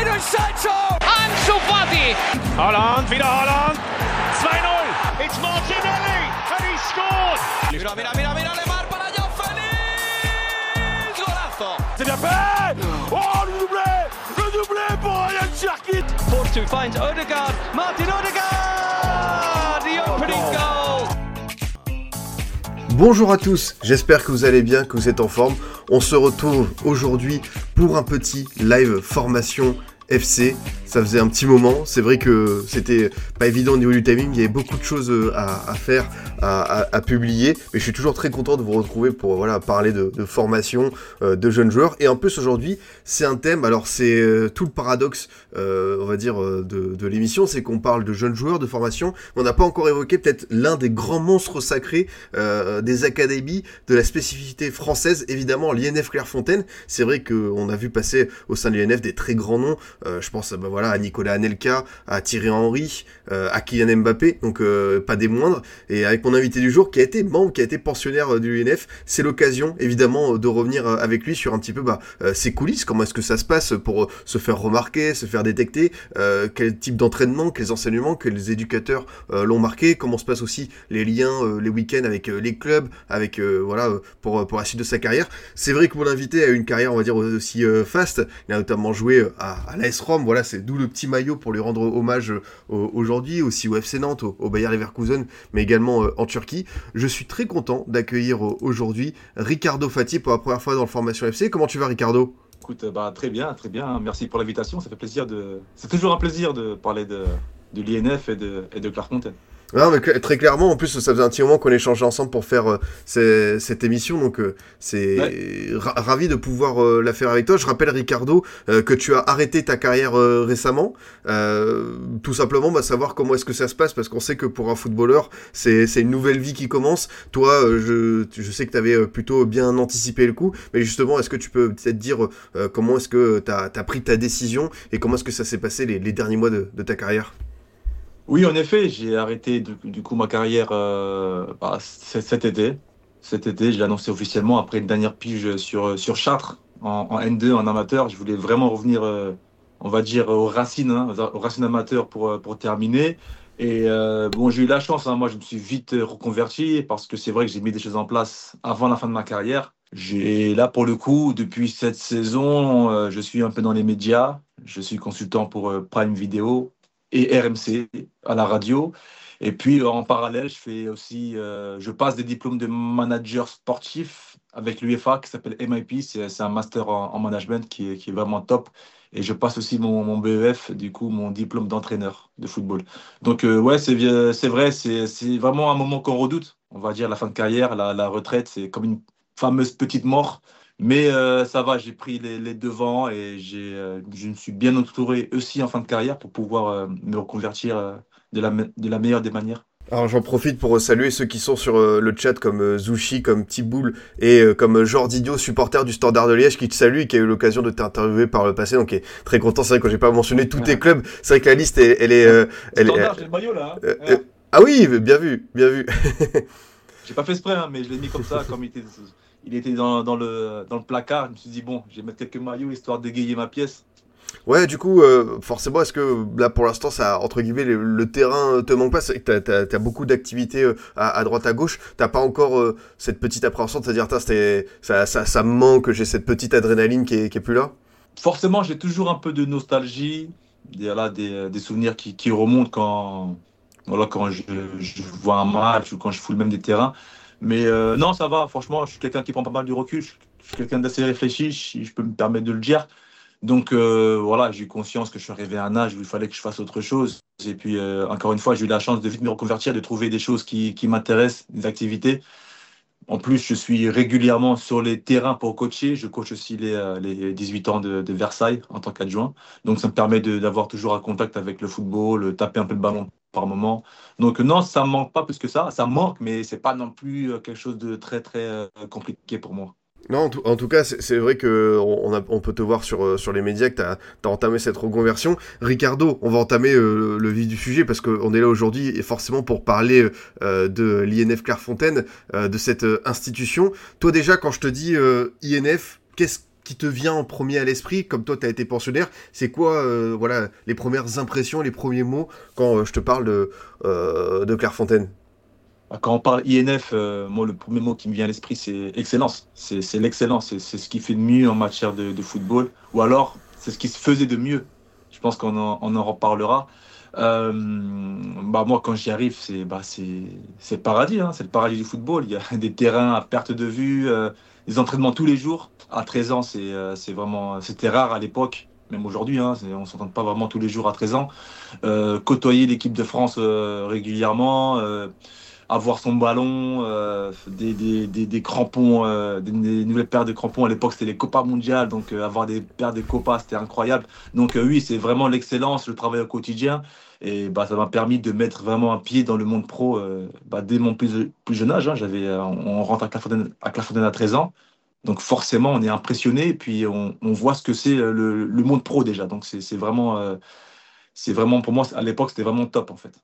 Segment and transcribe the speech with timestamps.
[0.00, 0.72] Jadon Sancho!
[1.00, 2.16] Ansu Fati!
[2.56, 3.78] Holland, wieder Holland!
[4.40, 5.24] 2-0!
[5.24, 6.20] It's Martinelli!
[6.56, 7.40] And he scored!
[7.70, 11.18] Mira, mira, mira, mira, Lemar para Joao Félix!
[11.18, 11.76] Golazo!
[11.98, 12.76] C'est bien fait!
[13.12, 13.92] Oh, le doublé!
[14.38, 16.06] Le doublé pour Ryan Cherkit!
[16.30, 17.52] Force 2 finds Odegaard.
[17.74, 19.80] Martin Odegaard!
[19.84, 21.08] The opening goal!
[22.92, 25.54] Bonjour à tous, j'espère que vous allez bien, que vous êtes en forme.
[25.90, 27.42] On se retrouve aujourd'hui
[27.74, 29.76] pour un petit live formation
[30.10, 30.56] FC.
[30.90, 31.84] Ça faisait un petit moment.
[31.84, 34.30] C'est vrai que c'était pas évident au niveau du timing.
[34.32, 36.10] Il y avait beaucoup de choses euh, à, faire,
[36.42, 37.56] à, publier.
[37.72, 40.90] Mais je suis toujours très content de vous retrouver pour voilà parler de, formation
[41.22, 41.94] euh, de jeunes joueurs.
[42.00, 43.64] Et en plus aujourd'hui, c'est un thème.
[43.64, 46.64] Alors c'est euh, tout le paradoxe, on va dire, de,
[46.96, 49.14] de l'émission, c'est qu'on parle de jeunes joueurs, de formation.
[49.36, 54.02] On n'a pas encore évoqué peut-être l'un des grands monstres sacrés des académies, de la
[54.02, 56.64] spécificité française, évidemment l'INF Clairefontaine.
[56.88, 59.76] C'est vrai qu'on a vu passer au sein de l'INF des très grands noms.
[60.06, 64.38] Euh, je pense bah, voilà, à Nicolas Anelka, à Thierry Henry, euh, à Kylian Mbappé,
[64.42, 65.62] donc euh, pas des moindres.
[65.88, 68.40] Et avec mon invité du jour, qui a été membre, qui a été pensionnaire euh,
[68.40, 71.98] du UNF, c'est l'occasion évidemment de revenir avec lui sur un petit peu bah,
[72.34, 75.92] ses coulisses, comment est-ce que ça se passe pour se faire remarquer, se faire détecter,
[76.54, 81.04] quel type d'entraînement, quels enseignements, que les éducateurs l'ont marqué, comment se passent aussi les
[81.04, 83.90] liens, les week-ends avec les clubs, avec voilà
[84.22, 85.28] pour pour la suite de sa carrière?
[85.54, 88.22] C'est vrai que mon invité a une carrière, on va dire aussi faste.
[88.48, 91.52] Il a notamment joué à, à l'AS Rome, voilà, c'est d'où le petit maillot pour
[91.52, 92.32] lui rendre hommage
[92.68, 96.66] aujourd'hui, aussi au FC Nantes, au, au Bayer Leverkusen, mais également en Turquie.
[96.94, 101.26] Je suis très content d'accueillir aujourd'hui Ricardo Fati pour la première fois dans le Formation
[101.26, 101.50] FC.
[101.50, 102.34] Comment tu vas, Ricardo?
[102.60, 103.98] Écoute, bah, très bien, très bien.
[104.00, 104.80] Merci pour l'invitation.
[104.80, 105.60] Ça fait plaisir de.
[105.74, 107.24] C'est toujours un plaisir de parler de,
[107.72, 109.32] de l'INF et de, et de Clairefontaine.
[109.72, 112.44] Non, mais très clairement, en plus, ça faisait un petit moment qu'on échangeait ensemble pour
[112.44, 112.78] faire
[113.16, 115.78] euh, cette émission, donc euh, c'est ouais.
[115.78, 117.56] ravi de pouvoir euh, la faire avec toi.
[117.56, 120.94] Je rappelle, Ricardo, euh, que tu as arrêté ta carrière euh, récemment,
[122.22, 124.70] tout simplement, bah, savoir comment est-ce que ça se passe, parce qu'on sait que pour
[124.70, 127.08] un footballeur, c'est une nouvelle vie qui commence.
[127.30, 131.30] Toi, je, je sais que tu avais plutôt bien anticipé le coup, mais justement, est-ce
[131.30, 132.28] que tu peux peut-être dire
[132.72, 135.58] comment est-ce que tu as, as, pris ta décision et comment est-ce que ça s'est
[135.58, 137.34] passé les, les, derniers mois de, de ta carrière?
[138.30, 142.78] Oui, en effet, j'ai arrêté du, coup ma carrière euh, bah, cet été.
[143.20, 147.18] Cet été, je l'ai annoncé officiellement après une dernière pige sur, sur Chartres en, en,
[147.18, 148.08] N2 en amateur.
[148.08, 149.32] Je voulais vraiment revenir, euh,
[149.80, 153.18] on va dire, aux racines, hein, aux racines amateurs pour, pour terminer.
[153.58, 157.08] Et euh, bon, j'ai eu la chance, hein, moi je me suis vite reconverti parce
[157.08, 159.24] que c'est vrai que j'ai mis des choses en place avant la fin de ma
[159.24, 159.74] carrière.
[159.92, 163.82] J'ai là pour le coup, depuis cette saison, euh, je suis un peu dans les
[163.82, 164.40] médias.
[164.64, 166.72] Je suis consultant pour Prime Video,
[167.12, 167.88] et RMC
[168.24, 168.92] à la radio.
[169.40, 174.36] Et puis en parallèle, je fais aussi, euh, je passe des diplômes de manager sportif
[174.52, 176.02] avec l'UEFA qui s'appelle MIP.
[176.02, 178.68] C'est un master en, en management qui est, qui est, vraiment top.
[179.12, 182.82] Et je passe aussi mon, mon BEF, du coup, mon diplôme d'entraîneur de football.
[183.22, 183.94] Donc euh, ouais, c'est
[184.48, 186.58] vrai, c'est vraiment un moment qu'on redoute.
[186.70, 189.00] On va dire la fin de carrière, la, la retraite, c'est comme une
[189.36, 190.42] fameuse petite mort.
[190.82, 194.74] Mais euh, ça va, j'ai pris les, les, devants et euh, je me suis bien
[194.76, 197.96] entouré aussi en fin de carrière pour pouvoir euh, me reconvertir euh,
[198.32, 199.66] de, la, de la meilleure des manières.
[199.92, 203.94] Alors j'en profite pour saluer ceux qui sont sur le chat comme Zouchi, comme Tiboul
[204.20, 207.26] et comme Jordidio, supporter du Standard de Liège qui te salue et qui a eu
[207.26, 208.76] l'occasion de t'interviewer par le passé.
[208.76, 211.02] Donc est très content, c'est vrai que j'ai pas mentionné tous tes clubs.
[211.22, 212.24] C'est vrai que la liste elle, elle est...
[212.24, 212.46] Euh,
[212.76, 213.74] elle Standard, j'ai le maillot là.
[213.76, 213.94] Hein.
[214.08, 214.18] Euh,
[214.52, 215.86] ah oui, bien vu, bien vu.
[217.04, 218.84] j'ai pas fait exprès, hein, mais je l'ai mis comme ça, comme il était
[219.44, 221.26] il était dans, dans, le, dans le placard.
[221.26, 223.84] Je me suis dit, bon, je vais mettre quelques maillots histoire d'égayer ma pièce.
[224.46, 228.10] Ouais, du coup, euh, forcément, est-ce que là, pour l'instant, ça, entre guillemets, le, le,
[228.10, 229.00] terrain te manque pas?
[229.00, 231.78] T'as as, as, beaucoup d'activités euh, à, à, droite, à gauche.
[231.96, 234.06] T'as pas encore euh, cette petite appréhension de te dire,
[234.82, 237.72] ça, ça, ça me manque, j'ai cette petite adrénaline qui est, qui est plus là?
[238.18, 240.30] Forcément, j'ai toujours un peu de nostalgie.
[240.72, 243.36] Il y a là des, des souvenirs qui, qui, remontent quand,
[243.86, 244.42] voilà, quand je,
[244.78, 246.92] je, vois un match ou quand je foule même des terrains.
[247.40, 248.48] Mais euh, non, ça va.
[248.48, 250.02] Franchement, je suis quelqu'un qui prend pas mal du recul.
[250.02, 252.86] Je suis quelqu'un d'assez réfléchi, si je peux me permettre de le dire.
[253.42, 256.04] Donc euh, voilà, j'ai eu conscience que je suis arrivé à un âge où il
[256.04, 257.20] fallait que je fasse autre chose.
[257.46, 259.80] Et puis, euh, encore une fois, j'ai eu la chance de vite me reconvertir, de
[259.80, 262.22] trouver des choses qui, qui m'intéressent, des activités.
[263.10, 265.96] En plus, je suis régulièrement sur les terrains pour coacher.
[265.96, 269.34] Je coach aussi les, les 18 ans de, de Versailles en tant qu'adjoint.
[269.64, 272.80] Donc, ça me permet d'avoir toujours un contact avec le football, taper un peu le
[272.80, 273.82] ballon par moment.
[274.18, 275.70] Donc non, ça ne manque pas plus que ça.
[275.70, 279.74] Ça manque, mais c'est pas non plus quelque chose de très très compliqué pour moi.
[280.08, 283.70] Non, en tout, cas, c'est vrai que on, peut te voir sur, sur les médias
[283.70, 283.98] que tu as,
[284.28, 285.36] entamé cette reconversion.
[285.60, 289.02] Ricardo, on va entamer euh, le vif du sujet parce qu'on est là aujourd'hui et
[289.02, 290.08] forcément pour parler
[290.42, 293.70] euh, de l'INF Clairefontaine, euh, de cette institution.
[294.00, 294.96] Toi déjà, quand je te dis
[295.44, 299.10] INF, qu'est-ce qui te vient en premier à l'esprit, comme toi tu as été pensionnaire,
[299.32, 299.84] c'est quoi
[300.16, 305.08] voilà, les premières impressions, les premiers mots quand je te parle de, Clairefontaine?
[306.00, 309.48] Quand on parle INF, moi, le premier mot qui me vient à l'esprit, c'est excellence.
[309.54, 310.56] C'est l'excellence.
[310.58, 312.70] C'est ce qui fait de mieux en matière de, de football.
[312.94, 314.66] Ou alors, c'est ce qui se faisait de mieux.
[315.10, 316.68] Je pense qu'on en, en reparlera.
[317.16, 319.80] Euh, bah moi, quand j'y arrive, c'est bah
[320.82, 322.24] paradis, hein, c'est le paradis du football.
[322.24, 324.30] Il y a des terrains à perte de vue, euh,
[324.66, 325.70] des entraînements tous les jours.
[325.90, 329.38] À 13 ans, c'est euh, vraiment c'était rare à l'époque, même aujourd'hui.
[329.38, 331.28] Hein, on s'entend pas vraiment tous les jours à 13 ans.
[331.84, 334.80] Euh, côtoyer l'équipe de France régulièrement
[335.70, 340.64] avoir son ballon, euh, des, des, des, crampons, euh, des, nouvelles paires de crampons.
[340.64, 344.04] À l'époque, c'était les Copas mondiales, donc euh, avoir des paires de Copas, c'était incroyable.
[344.34, 346.82] Donc oui, c'est vraiment l'excellence, le travail au quotidien.
[347.20, 350.00] Et bah, ça m'a permis de mettre vraiment un pied dans le monde pro
[350.46, 351.88] bah, dès mon plus, jeune âge.
[351.88, 351.94] Hein.
[351.94, 354.52] J'avais, on rentre à Clairefontaine, à à 13 ans.
[355.04, 358.62] Donc forcément, on est impressionné et puis on, on voit ce que c'est le, le,
[358.64, 359.26] monde pro déjà.
[359.26, 360.36] Donc c'est vraiment,
[361.14, 363.20] c'est vraiment, pour moi, à l'époque, c'était vraiment top en fait.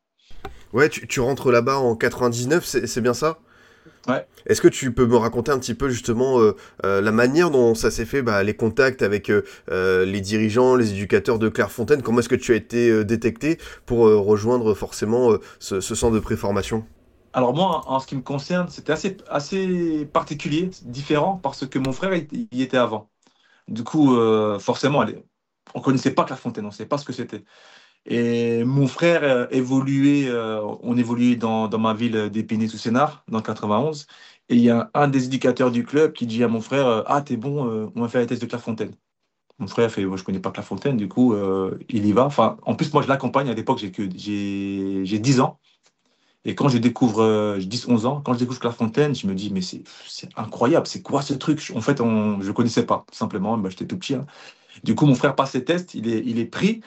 [0.76, 3.38] Ouais, tu, rentres là-bas en 99, c'est bien ça?
[4.08, 4.26] Ouais.
[4.44, 7.75] Est-ce que tu peux me raconter un petit peu justement euh, euh, la manière dont
[7.75, 12.02] ça s'est fait, bah, les contacts avec euh, les dirigeants, les éducateurs de Clairefontaine?
[12.02, 13.56] Comment est-ce que tu as été détecté
[13.87, 15.31] pour rejoindre forcément
[15.61, 16.84] ce, centre de préformation?
[17.32, 21.93] Alors moi, en ce qui me concerne, c'était assez, assez particulier, différent, parce que mon
[21.93, 23.08] frère y était avant.
[23.67, 24.14] Du coup,
[24.61, 25.06] forcément,
[25.75, 27.44] on ne connaissait pas Clairefontaine, on ne savait pas ce que c'était.
[28.06, 34.06] Et mon frère euh, évoluait, euh, on évoluait dans, ma ville d'Épinay-sous-Sénard, dans le 91.
[34.48, 37.02] Et il y a un, des éducateurs du club qui dit à mon frère euh,
[37.06, 38.92] Ah, t'es bon, on va faire la thèse de Clairefontaine.
[39.58, 41.34] Mon frère fait Moi, je connais pas Clairefontaine, du coup,
[41.88, 42.28] il y va.
[42.62, 43.48] En plus, moi, je l'accompagne.
[43.48, 45.58] À l'époque, j'ai, j'ai, j'ai 10 ans.
[46.44, 49.62] Et quand je découvre, j'ai 10-11 ans, quand je découvre Clairefontaine, je me dis, mais
[49.62, 53.68] c'est, c'est incroyable, c'est quoi ce truc En fait, je ne connaissais pas, simplement, bah,
[53.70, 54.14] j'étais tout petit.
[54.14, 54.26] Hein.
[54.84, 56.82] Du coup, mon frère passe ses tests, il est, il est pris.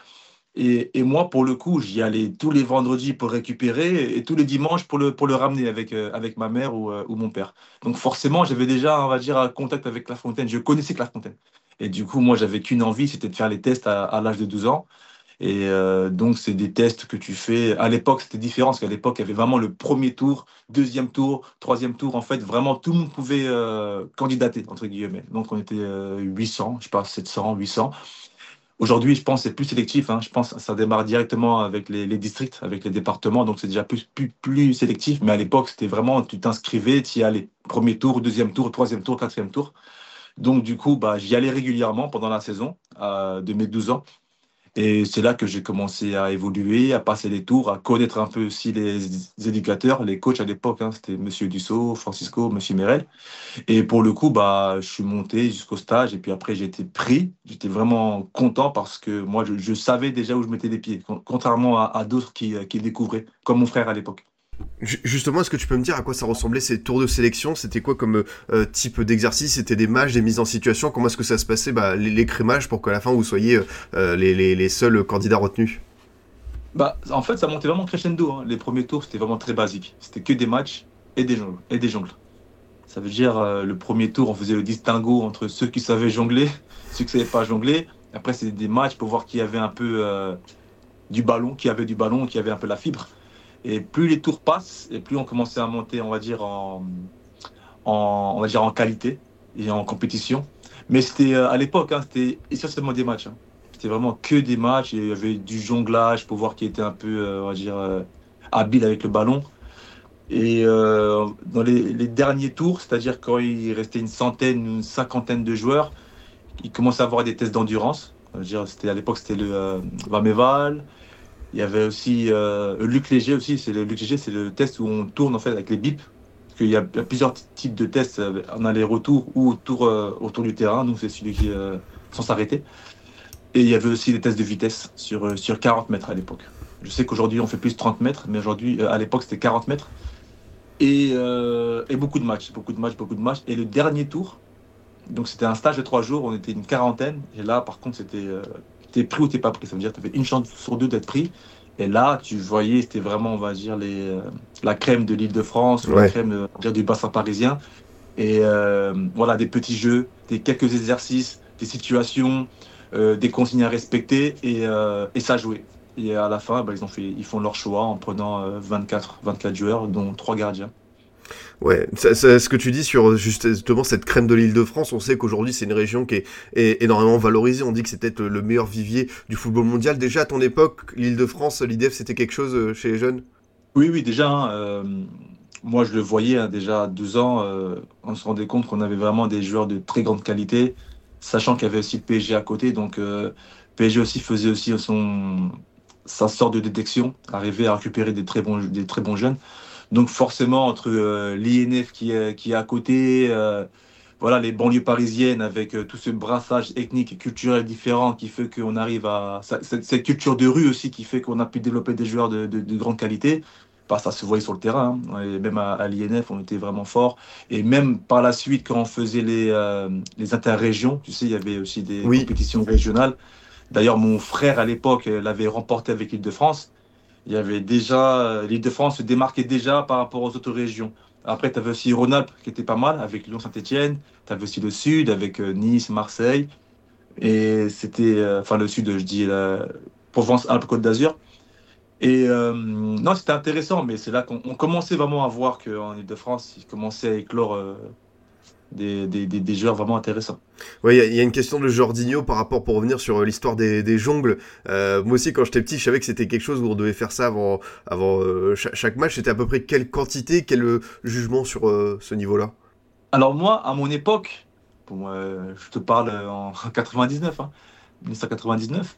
[0.62, 4.36] Et, et, moi, pour le coup, j'y allais tous les vendredis pour récupérer et tous
[4.36, 7.54] les dimanches pour le, ramener avec, euh, avec ma mère ou, euh, ou, mon père.
[7.82, 10.50] Donc forcément, j'avais déjà, on va dire, un contact avec La Fontaine.
[10.50, 11.38] Je connaissais La Fontaine.
[11.80, 14.38] Et du coup, moi, j'avais qu'une envie, c'était de faire les tests à, à l'âge
[14.38, 14.86] de 12 ans.
[15.40, 17.78] Et euh, donc, c'est des tests que tu fais.
[17.78, 21.10] À l'époque, c'était différent, parce qu'à l'époque, il y avait vraiment le premier tour, deuxième
[21.10, 22.16] tour, troisième tour.
[22.16, 25.24] En fait, vraiment, tout le monde pouvait euh, candidater, entre guillemets.
[25.32, 25.78] Donc, on était
[26.20, 27.92] 800, je sais pas, 700, 800.
[28.80, 30.10] Aujourd'hui, je pense c'est plus sélectif.
[30.10, 30.22] Hein.
[30.22, 33.44] Je pense que ça démarre directement avec les, les districts, avec les départements.
[33.44, 35.20] Donc, c'est déjà plus, plus, plus, sélectif.
[35.22, 37.50] Mais à l'époque, c'était vraiment, tu t'inscrivais, tu y allais.
[37.68, 39.74] Premier tour, deuxième tour, troisième tour, quatrième tour.
[40.38, 44.04] Donc, du coup, bah, j'y allais régulièrement pendant la saison euh, de mes 12 ans.
[44.76, 48.28] Et c'est là que j'ai commencé à évoluer, à passer les tours, à connaître un
[48.28, 49.08] peu aussi les
[49.48, 50.82] éducateurs, les coachs à l'époque.
[50.82, 53.06] Hein, C'était Monsieur Dussault, Francisco, Monsieur Merel.
[53.68, 56.14] Et pour le coup, bah, je suis monté jusqu'au stage.
[56.14, 57.34] Et puis après, j'ai été pris.
[57.46, 61.80] J'étais vraiment content parce que moi, je, savais déjà où je mettais les pieds, contrairement
[61.80, 64.29] à, d'autres qui, qui découvraient, comme mon frère à l'époque.
[64.82, 67.54] Justement, est-ce que tu peux me dire à quoi ça ressemblait ces tours de sélection?
[67.54, 69.56] C'était quoi comme euh, type d'exercice?
[69.56, 70.90] C'était des matchs, des mises en situation?
[70.90, 71.74] Comment est-ce que ça se passait?
[71.74, 73.60] Bah, les, crémages pour qu'à la fin vous soyez
[73.94, 75.82] euh, les, les, seuls candidats retenus
[76.76, 78.32] bah, En fait, ça montait vraiment crescendo.
[78.32, 78.46] Hein.
[78.48, 79.96] Les premiers tours, c'était vraiment très basique.
[80.00, 80.86] C'était que des matchs
[81.18, 81.58] et des jongles.
[81.70, 81.90] Et des.
[82.88, 86.10] Ça veut dire, euh, le premier tour, on faisait le distinguo entre ceux qui savaient
[86.10, 86.50] jongler,
[86.92, 87.88] ceux qui ne savaient pas jongler.
[88.14, 90.38] Après, c'était des matchs pour voir qui avait un peu
[91.12, 93.08] du ballon, qui avait du ballon, qui avait un peu la fibre.
[93.66, 96.86] Et plus les tours passent, et plus on commençait à monter, on va dire, en,
[97.86, 99.20] en on va dire en qualité
[99.58, 100.46] et en compétition.
[100.90, 103.28] Mais c'était euh, à l'époque, hein, c'était essentiellement des matchs.
[103.28, 103.36] Hein.
[103.72, 104.94] C'était vraiment que des matchs.
[104.94, 107.78] il y avait du jonglage pour voir qui était un peu, euh, on va dire,
[107.78, 108.02] euh,
[108.52, 109.44] habile avec le ballon.
[110.32, 115.92] Et dans les, derniers tours, c'est-à-dire quand il restait une centaine, une cinquantaine de joueurs,
[116.64, 118.14] il commençait à avoir des tests d'endurance.
[118.36, 120.84] À l'époque, c'était le Vameval,
[121.54, 123.58] il y avait aussi euh, Luc Léger aussi.
[123.58, 126.02] C'est le Luc Léger, c'est le test où on tourne en fait avec les bips.
[126.48, 130.44] Parce qu'il y a plusieurs types de tests euh, en aller-retour ou autour, euh, autour
[130.44, 130.84] du terrain.
[130.84, 131.78] Nous, c'est celui qui euh,
[132.12, 132.64] sans s'arrêter.
[133.56, 136.14] Et il y avait aussi des tests de vitesse sur, euh, sur 40 mètres à
[136.14, 136.44] l'époque.
[136.84, 139.90] Je sais qu'aujourd'hui on fait plus 30 mètres, mais aujourd'hui, à l'époque, c'était 40 mètres.
[140.80, 143.42] Et, et, beaucoup de matchs, beaucoup de matchs, beaucoup de matchs.
[143.48, 144.40] Et le dernier tour,
[145.10, 147.22] donc c'était un stage de trois jours, on était une quarantaine.
[147.38, 148.26] Et là, par contre, c'était
[148.92, 149.68] t'es pris ou t'es pas pris.
[149.68, 151.32] Ça veut dire que tu avais une chance sur deux d'être pris.
[151.78, 154.22] Et là, tu voyais, c'était vraiment, on va dire, les, euh,
[154.64, 155.96] la crème de l'île de France, ouais.
[155.96, 157.58] la crème dire, du bassin parisien.
[158.18, 162.48] Et euh, voilà, des petits jeux, des quelques exercices, des situations,
[162.94, 165.64] euh, des consignes à respecter et, euh, et ça jouait.
[165.96, 169.20] Et à la fin, bah, ils, ont fait, ils font leur choix en prenant 24,
[169.24, 170.72] euh, 24 joueurs, dont trois gardiens.
[171.62, 175.18] Ouais, ce que tu dis sur justement cette crème de l'île de France, on sait
[175.18, 177.64] qu'aujourd'hui c'est une région qui est, énormément valorisée.
[177.64, 179.98] On dit que c'est peut-être le meilleur vivier du football mondial.
[179.98, 183.24] Déjà à ton époque, l'île de France, l'IDF, c'était quelque chose euh, chez les jeunes?
[183.76, 184.30] Oui, oui, déjà.
[184.30, 184.84] Hein, euh,
[185.64, 187.44] moi, je le voyais hein, déjà à 12 ans.
[187.44, 190.76] Euh, on se rendait compte qu'on avait vraiment des joueurs de très grande qualité,
[191.20, 192.72] sachant qu'il y avait aussi le PSG à côté.
[192.72, 193.00] Donc,
[193.76, 195.52] PSG aussi faisait aussi son,
[196.06, 199.36] sa sorte de détection, arrivait à récupérer des très bons jeunes.
[199.92, 203.66] Donc forcément, entre euh, l'INF qui est, qui est à côté, euh,
[204.20, 208.50] voilà, les banlieues parisiennes avec euh, tout ce brassage ethnique et culturel différent qui fait
[208.54, 209.40] qu'on arrive à...
[209.44, 212.30] ça- Cette, cette culture de rue aussi qui fait qu'on a pu développer des joueurs
[212.30, 213.44] de, de- de grande qualité.
[213.88, 215.02] Bah, ça se voyait sur le terrain.
[215.12, 215.22] hein.
[215.24, 217.18] Et même à, à l'INF, on était vraiment fort.
[217.50, 221.32] Et même par la suite, quand on faisait les, euh, les interrégions, tu sais, il
[221.32, 222.20] y avait aussi des Oui.
[222.20, 223.18] compétitions régionales.
[223.72, 226.74] D'ailleurs, mon frère à l'époque euh, l'avait remporté avec l'Île-de-France.
[227.26, 230.92] Il y avait déjà, euh, l'Île-de-France se démarquait déjà par rapport aux autres régions.
[231.26, 234.00] Après, tu avais aussi Rhône-Alpes qui était pas mal avec Lyon-Saint-Etienne.
[234.26, 236.48] Tu avais aussi le Sud avec euh, Nice, Marseille.
[237.18, 239.68] Et c'était, euh, enfin, le Sud, je dis la
[240.12, 241.18] Provence-Alpes-Côte d'Azur.
[242.02, 246.54] Et non, c'était intéressant, mais c'est là qu'on on commençait vraiment à voir qu'en Ile-de-France,
[246.58, 247.58] il commençait à éclore
[248.72, 250.40] des, des, des, des joueurs vraiment intéressants.
[250.84, 253.00] Ouais, il y, a- il y a une question de Jorginho par rapport pour revenir
[253.00, 254.38] sur euh, l'histoire des, des jongles.
[254.68, 256.94] Euh, moi aussi, quand j'étais petit, je savais que c'était quelque chose où on devait
[256.94, 259.16] faire ça avant, avant euh, cha- chaque match.
[259.16, 261.62] C'était à peu près quelle quantité, quel euh, jugement sur
[262.02, 262.54] ce niveau-là?
[263.12, 264.50] Alors moi, à mon époque,
[264.88, 265.08] bon,
[265.56, 267.52] je te parle en 99, hein,
[268.02, 268.98] 1999,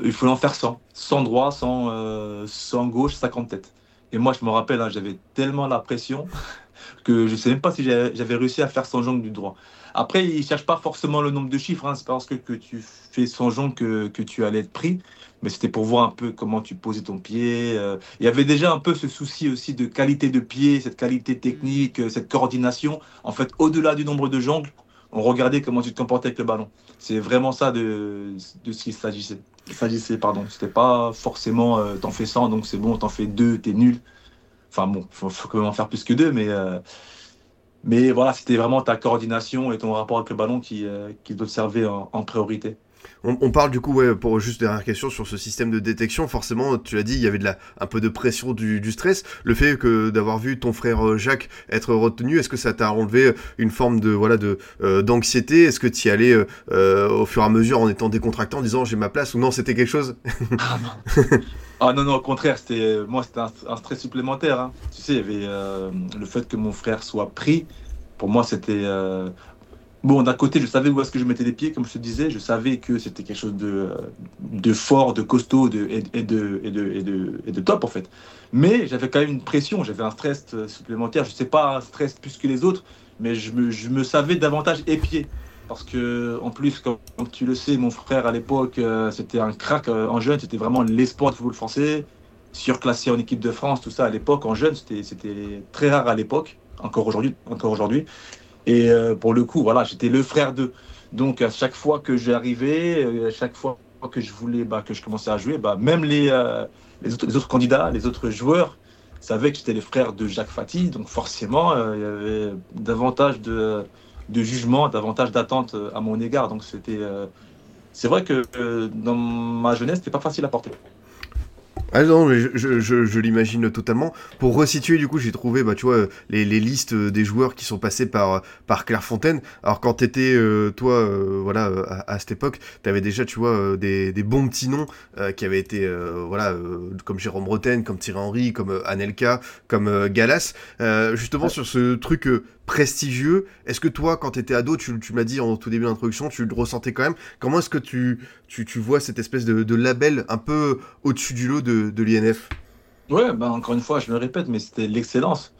[0.00, 0.82] il fallait en faire 100.
[0.92, 3.74] 100 droit, 100, euh, 100 gauche, 50 tête.
[4.12, 6.28] Et moi, je me rappelle, hein, j'avais tellement la pression
[7.04, 9.54] que je ne sais même pas si j'avais réussi à faire 100 jongles du droit.
[9.94, 11.86] Après, ils ne cherchent pas forcément le nombre de chiffres.
[11.86, 14.72] Hein, c'est pas parce que, que tu fais 100 jongles que, que tu allais être
[14.72, 15.00] pris.
[15.42, 17.76] Mais c'était pour voir un peu comment tu posais ton pied.
[17.76, 17.98] euh.
[18.20, 21.38] Il y avait déjà un peu ce souci aussi de qualité de pied, cette qualité
[21.40, 23.00] technique, euh, cette coordination.
[23.24, 24.72] En fait, au-delà du nombre de jongles,
[25.10, 26.70] on regardait comment tu te comportais avec le ballon.
[26.98, 28.34] C'est vraiment ça de,
[28.64, 29.42] de ce qu'il s'agissait.
[29.66, 30.46] Il s'agissait, pardon.
[30.48, 34.00] C'était pas forcément euh, t'en fais 100, donc c'est bon, t'en fais deux, t'es nul.
[34.72, 36.78] Enfin bon, faut, faut quand même en faire plus que deux, mais, euh,
[37.84, 41.34] mais voilà, c'était vraiment ta coordination et ton rapport avec le ballon qui, euh, qui
[41.34, 42.76] doit te servir en, en priorité.
[43.24, 46.26] On, on parle du coup, ouais, pour juste dernière question sur ce système de détection.
[46.28, 48.92] Forcément, tu l'as dit, il y avait de la, un peu de pression, du, du
[48.92, 49.24] stress.
[49.44, 52.92] Le fait que d'avoir vu ton frère euh, Jacques être retenu, est-ce que ça t'a
[52.92, 55.64] enlevé une forme de voilà de euh, d'anxiété?
[55.64, 56.34] Est-ce que tu y allais
[56.70, 59.38] euh, au fur et à mesure en étant décontracté, en disant j'ai ma place ou
[59.38, 60.16] non C'était quelque chose?
[60.58, 61.22] Ah non.
[61.88, 64.60] ah non, non, au contraire, c'était moi c'était un, stress supplémentaire.
[64.60, 64.76] hein.
[64.90, 67.66] Tu sais, il y avait euh, le fait que mon frère soit pris.
[68.18, 69.30] Pour moi, c'était euh,
[70.04, 70.22] bon.
[70.22, 72.30] D'un côté, je savais où est-ce que je mettais les pieds, comme je te disais.
[72.30, 78.10] Je savais que c'était quelque chose de, fort, de costaud, et, de, top en fait.
[78.52, 81.24] Mais j'avais quand même une pression, j'avais un stress euh, supplémentaire.
[81.24, 82.84] Je sais pas un stress plus que les autres,
[83.18, 85.32] mais je me, je me savais davantage épier.
[85.72, 86.98] Parce que, en plus, comme,
[87.32, 90.58] tu le sais, mon frère à l'époque, euh, c'était un crack euh, en jeune, c'était
[90.58, 92.04] vraiment l'espoir du football français,
[92.52, 96.14] surclassé en équipe de France, tout ça à l'époque, en jeune, c'était très rare à
[96.14, 97.36] l'époque, encore aujourd'hui.
[97.46, 98.04] Encore aujourd'hui.
[98.66, 100.74] Et euh, pour le coup, voilà, j'étais le frère d'eux.
[101.10, 103.78] Donc, à chaque fois que j'arrivais, à chaque fois
[104.10, 108.04] que je voulais, bah, que je commençais à jouer, bah, même les, autres, candidats, les
[108.04, 108.76] autres joueurs,
[109.20, 110.90] savaient que j'étais le frère de Jacques Fati.
[110.90, 113.86] Donc, forcément, il y avait davantage de
[114.32, 116.48] de jugement, davantage d'attente euh, à mon égard.
[116.48, 117.26] Donc c'était, euh,
[117.92, 120.70] c'est vrai que euh, dans ma jeunesse, c'était pas facile à porter.
[121.94, 124.14] Ah non, mais je, je, je, je l'imagine totalement.
[124.38, 127.66] Pour resituer, du coup, j'ai trouvé, bah, tu vois, les, les listes des joueurs qui
[127.66, 129.42] sont passés par, par Clairefontaine.
[129.62, 133.76] Alors, quand t'étais, euh, toi, euh, voilà, à, à cette époque, t'avais déjà, tu vois,
[133.76, 134.86] des, des bons petits noms
[135.18, 135.86] euh, qui avaient été,
[136.26, 136.56] voilà,
[137.04, 140.54] comme Jérôme Bretagne, comme Thierry Henry, comme Anelka, comme Galas.
[141.12, 142.26] Justement, sur ce truc
[142.66, 146.28] prestigieux, est-ce que toi, quand t'étais ado, tu, tu m'as dit en tout début d'introduction,
[146.28, 149.62] tu le ressentais quand même Comment est-ce que tu, tu, tu vois cette espèce de,
[149.62, 152.48] de label un peu au-dessus du lot de, l'INF
[153.10, 155.52] Ouais, bah, encore une fois, je me répète, mais c'était l'excellence.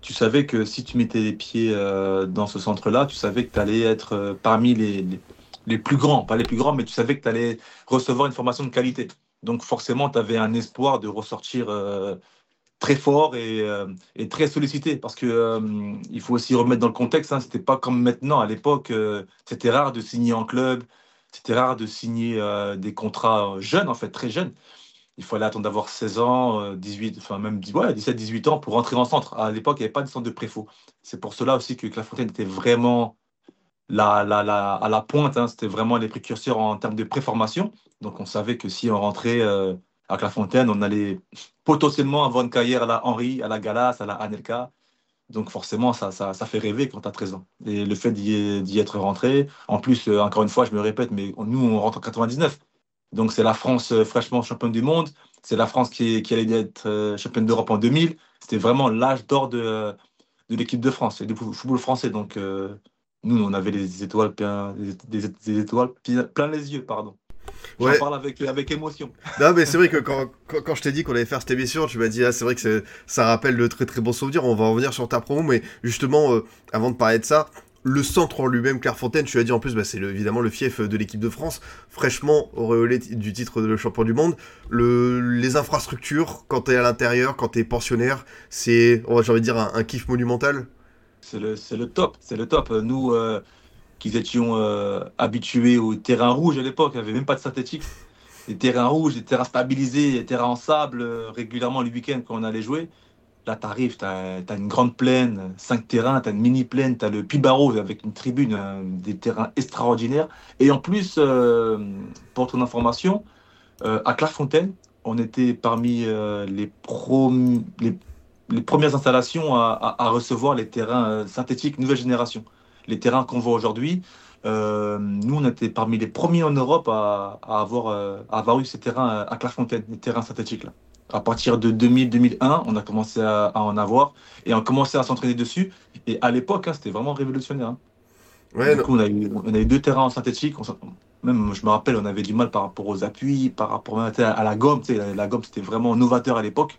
[0.00, 3.52] Tu savais que si tu mettais les pieds euh, dans ce centre-là, tu savais que
[3.52, 5.20] tu allais être euh, parmi les, les,
[5.66, 8.32] les plus grands, pas les plus grands, mais tu savais que tu allais recevoir une
[8.32, 9.08] formation de qualité.
[9.42, 12.16] Donc forcément, tu avais un espoir de ressortir euh,
[12.78, 15.60] très fort et, euh, et très sollicité parce que euh,
[16.10, 17.32] il faut aussi remettre dans le contexte.
[17.32, 18.40] Hein, c'était pas comme maintenant.
[18.40, 20.84] À l'époque, euh, c'était rare de signer en club.
[21.32, 22.40] C'était rare de signer
[22.78, 24.54] des contrats jeunes, en fait, très jeunes.
[25.16, 28.74] Il fallait attendre d'avoir 16 ans, euh, 18, enfin même ouais, 17, 18 ans pour
[28.74, 29.34] rentrer en centre.
[29.34, 30.68] À l'époque, il n'y avait pas de centre de préfaux.
[31.02, 33.16] C'est pour cela aussi que Clairefontaine était vraiment
[33.96, 35.36] à la pointe.
[35.36, 35.46] Hein.
[35.46, 37.72] C'était vraiment les précurseurs en termes de préformation.
[38.00, 39.40] Donc on savait que si on rentrait
[40.08, 41.20] à Clairefontaine, on allait
[41.64, 44.70] potentiellement avoir une carrière à la Henri, à la Galas, à la Anelka.
[45.30, 47.46] Donc forcément, ça, ça, ça fait rêver quand tu as 13 ans.
[47.64, 51.10] Et le fait d'y être rentré, en plus, euh, encore une fois, je me répète,
[51.10, 52.58] mais nous, on rentre en 99.
[53.12, 55.08] Donc c'est la France euh, fraîchement championne du monde,
[55.42, 58.16] c'est la France qui, allait être euh, championne d'Europe en 2000.
[58.40, 59.94] C'était vraiment l'âge d'or de,
[60.50, 62.10] l'équipe de France et du football français.
[62.10, 64.74] Donc nous, on avait les étoiles, plein,
[65.08, 65.94] des, des étoiles
[66.34, 66.84] plein les yeux.
[66.84, 67.16] pardon.
[67.78, 67.98] J'en ouais.
[67.98, 69.10] parle avec, avec émotion.
[69.40, 71.50] Non, mais c'est vrai que quand, quand, quand je t'ai dit qu'on allait faire cette
[71.50, 74.44] émission, tu m'as dit, ah, c'est vrai que ça rappelle de très très bons souvenirs.
[74.44, 77.48] On va revenir sur ta promo, mais justement, euh, avant de parler de ça,
[77.84, 80.80] le centre en lui-même, Clairefontaine, tu as dit en plus, bah, c'est évidemment le fief
[80.80, 84.36] de l'équipe de France, fraîchement auréolé du titre de champion du monde.
[84.70, 89.40] Le, les infrastructures, quand tu es à l'intérieur, quand tu es pensionnaire, c'est, j'ai envie
[89.40, 90.66] de dire, un, un kiff monumental.
[91.20, 92.70] C'est le, le top, c'est le top.
[92.70, 93.40] Nous, euh,
[94.04, 97.40] qu'ils étions euh, habitués au terrain rouge à l'époque, il n'y avait même pas de
[97.40, 97.82] synthétique.
[98.48, 102.34] Des terrains rouges, des terrains stabilisés, des terrains en sable, euh, régulièrement le week-end quand
[102.38, 102.90] on allait jouer.
[103.46, 106.98] Là, tu arrives, tu as, une grande plaine, cinq terrains, tu as une mini plaine,
[106.98, 110.28] tu as le Pibaro avec une tribune, euh, des terrains extraordinaires.
[110.60, 111.18] Et en plus,
[112.34, 113.24] pour ton information,
[113.82, 114.72] à Clairefontaine,
[115.04, 116.06] on était parmi
[116.46, 116.70] les,
[118.66, 122.44] premières installations à, recevoir les terrains synthétiques nouvelle génération
[122.86, 124.02] les terrains qu'on voit aujourd'hui.
[124.46, 128.64] Euh, nous, on était parmi les premiers en Europe à, avoir, euh, à avoir, eu
[128.64, 130.64] ces terrains à Clairefontaine, les terrains synthétiques.
[130.64, 130.72] Là.
[131.12, 134.14] À partir de 2000-2001, on a commencé à, en avoir
[134.44, 135.72] et on a commencé à s'entraîner dessus.
[136.06, 137.68] Et à l'époque, hein, c'était vraiment révolutionnaire.
[137.68, 137.78] Hein.
[138.54, 140.54] Ouais, du coup, on a, eu, on a, eu, deux terrains en synthétique.
[141.22, 144.12] même, je me rappelle, on avait du mal par rapport aux appuis, par rapport à,
[144.44, 144.82] la gomme.
[144.88, 146.78] La, la gomme, c'était vraiment novateur à l'époque.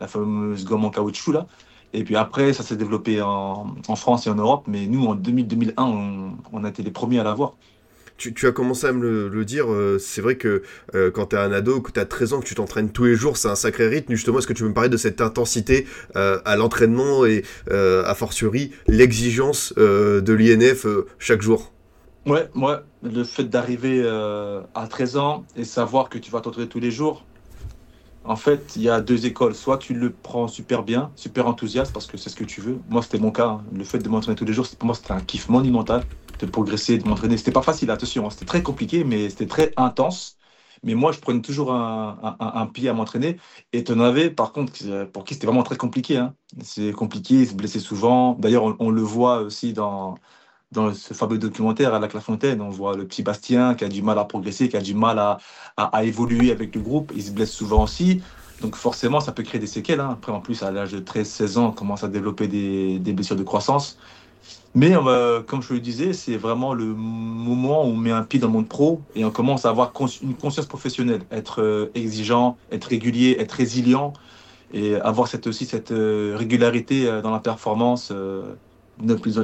[0.00, 1.46] La fameuse gomme en caoutchouc, là.
[1.94, 5.72] Et puis après, ça s'est développé en, France et en Europe, mais nous, en 2000-2001,
[6.52, 7.54] on, a été les premiers à l'avoir.
[8.16, 10.62] Tu, tu, as commencé à me le, dire, euh, c'est vrai que
[10.94, 13.04] euh, quand tu es un ado, que tu as 13 ans, que tu t'entraînes tous
[13.04, 14.12] les jours, c'est un sacré rythme.
[14.12, 15.86] Justement, est-ce que tu peux me parler de cette intensité
[16.16, 20.86] euh, à l'entraînement et à fortiori l'exigence de l'INF
[21.20, 21.72] chaque jour?
[22.26, 24.04] Ouais, ouais, le fait d'arriver
[24.74, 27.24] à 13 ans et savoir que tu vas t'entraîner tous les jours,
[28.24, 29.54] en fait, il y a deux écoles.
[29.54, 32.78] Soit tu le prends super bien, super enthousiaste parce que c'est ce que tu veux.
[32.88, 33.48] Moi, c'était mon cas.
[33.48, 33.64] Hein.
[33.72, 36.04] Le fait de m'entraîner tous les jours, pour moi, c'était un kiff monumental
[36.40, 37.36] de progresser, de m'entraîner.
[37.36, 38.26] C'était pas facile, attention.
[38.26, 38.30] Hein.
[38.30, 40.38] C'était très compliqué, mais c'était très intense.
[40.82, 43.38] Mais moi, je prenais toujours un, pied à m'entraîner.
[43.72, 44.72] Et tu en avais, par contre,
[45.12, 46.18] pour qui c'était vraiment très compliqué.
[46.18, 46.34] Hein.
[46.62, 48.34] C'est compliqué, il se blessait souvent.
[48.38, 50.16] D'ailleurs, on, le voit aussi dans,
[50.74, 54.02] dans ce fameux documentaire à la Clairefontaine, on voit le petit Bastien qui a du
[54.02, 55.38] mal à progresser, qui a du mal à,
[55.76, 57.12] à, évoluer avec le groupe.
[57.14, 58.20] Il se blesse souvent aussi.
[58.60, 60.00] Donc forcément, ça peut créer des séquelles.
[60.00, 60.10] Hein.
[60.12, 63.36] Après, en plus, à l'âge de 13-16 ans, on commence à développer des, des blessures
[63.36, 63.98] de croissance.
[64.74, 64.92] Mais
[65.46, 68.52] comme je le disais, c'est vraiment le moment où on met un pied dans le
[68.54, 73.36] monde pro et on commence à avoir une conscience professionnelle, être euh, exigeant, être régulier,
[73.38, 74.12] être résilient
[74.72, 79.38] et avoir cette, aussi cette euh, régularité euh, dans la performance de plus,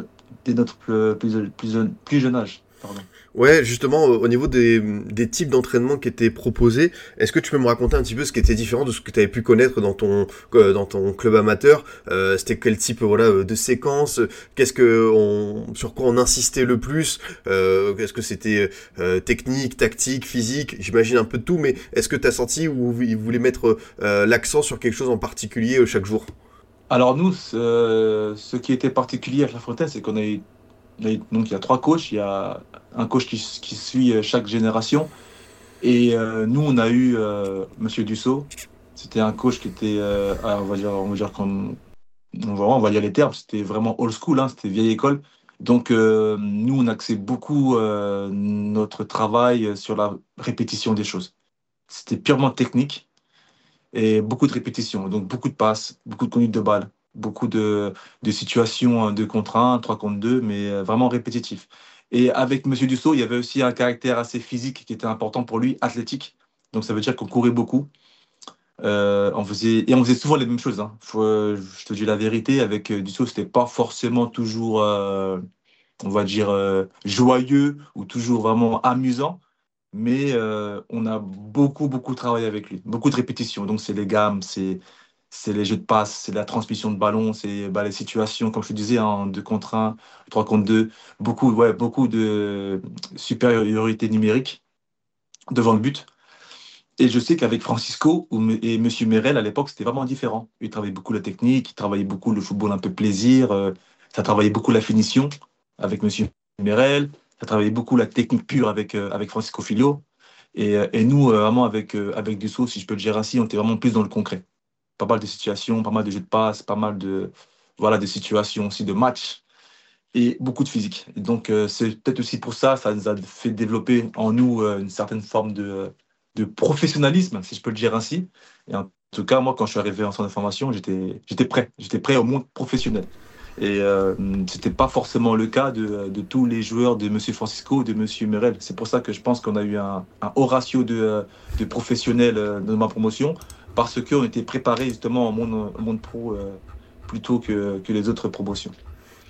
[0.45, 1.14] dès notre plus,
[1.57, 2.62] plus, plus, jeune âge.
[2.83, 3.01] Pardon.
[3.35, 7.59] Ouais, justement, au niveau des, des types d'entraînement qui étaient proposés, est-ce que tu peux
[7.59, 9.43] me raconter un petit peu ce qui était différent de ce que tu avais pu
[9.43, 11.85] connaître dans ton euh, dans ton club amateur?
[12.09, 14.21] Euh, C'était quel type voilà de séquence?
[14.55, 17.21] Qu'est-ce que on sur quoi on insistait le plus?
[17.47, 20.77] Euh, Est-ce que c'était euh, technique, tactique, physique?
[20.81, 23.79] J'imagine un peu de tout, mais est-ce que tu as senti où ils voulaient mettre
[24.03, 26.25] euh, l'accent sur quelque chose en particulier chaque jour?
[26.90, 30.42] Alors nous, ce, qui était particulier avec la Fontaine, c'est qu'on a, eu,
[31.31, 32.11] donc y a trois coachs.
[32.11, 32.61] Il y a
[32.96, 35.09] un coach qui, suit chaque génération.
[35.83, 38.44] Et euh, nous, on a eu euh, Monsieur Dussault.
[38.96, 41.76] C'était un coach qui était, euh, on va dire, on va dire qu'on,
[42.44, 43.35] on va, dire les termes.
[43.35, 45.22] C'était vraiment old school, hein, c'était vieille école.
[45.61, 51.35] Donc nous, on axait beaucoup notre travail sur la répétition des choses.
[51.87, 53.10] C'était purement technique
[53.92, 57.92] et beaucoup de répétitions, donc beaucoup de passes, beaucoup de conduite de balle, beaucoup de,
[58.22, 61.68] de situations 2 contre 1, 3 contre 2, mais euh, vraiment répétitif.
[62.12, 62.74] Et avec M.
[62.74, 66.37] Dussault, il y avait aussi un caractère assez physique qui était important pour lui, athlétique.
[66.72, 67.88] Donc ça veut dire qu'on courait beaucoup.
[68.83, 70.81] Euh, on faisait, et on faisait souvent les mêmes choses.
[70.81, 70.96] Hein.
[71.12, 76.50] je te dis la vérité, avec euh, Dussault, c'était pas forcément toujours, on va dire,
[77.05, 79.40] joyeux ou toujours vraiment amusant
[79.92, 83.66] mais euh, on a beaucoup, beaucoup travaillé avec lui, beaucoup de répétitions.
[83.66, 84.81] Donc, c'est les gammes, c'est
[85.31, 88.62] c'est les jeux de passe, c'est la transmission de ballon, c'est bah, les situations, comme
[88.64, 89.96] je te disais, en 2 contre 1,
[90.31, 92.83] 3 contre 2, beaucoup, ouais, beaucoup de
[93.16, 94.62] supériorité numérique
[95.50, 96.07] devant le but.
[96.98, 98.29] Et je sais qu'avec Francisco
[98.62, 98.88] et M.
[99.07, 100.50] Merel, à l'époque, c'était vraiment différent.
[100.61, 103.72] Il travaillait beaucoup la technique, il travaillait beaucoup le football un peu plaisir, euh,
[104.14, 105.31] ça travaillait beaucoup la finition
[105.79, 106.29] avec M.
[106.62, 110.03] Merel, a travaillé beaucoup la technique pure avec, euh, avec Francisco Filio.
[110.55, 113.40] Et, euh, et nous, euh, vraiment, avec, avec Dussault, si je peux le dire ainsi,
[113.40, 114.44] on était vraiment plus dans le concret.
[114.98, 117.33] Pas mal de situations, pas mal de jeux de passe, pas mal de,
[117.79, 119.42] voilà, des situations aussi de match
[120.14, 121.07] et beaucoup de physique.
[121.16, 125.22] Donc, c'est peut-être aussi pour ça, ça nous a fait développer en nous une certaine
[125.22, 125.94] forme de,
[126.35, 128.29] de, professionnalisme, si je peux le dire ainsi.
[128.68, 131.70] Et en tout cas, moi, quand je suis arrivé en centre de formation, j'étais prêt.
[131.79, 133.05] J'étais prêt au monde professionnel.
[133.58, 137.18] Et euh, ce n'était pas forcément le cas de, tous les joueurs de M.
[137.18, 138.06] Francisco ou de M.
[138.28, 138.56] Merel.
[138.58, 141.26] C'est pour ça que je pense qu'on a eu un, haut ratio de,
[141.68, 143.34] professionnels de ma promotion,
[143.74, 146.36] parce qu'on était préparés justement au monde, pro
[147.06, 148.70] plutôt que, que les autres promotions.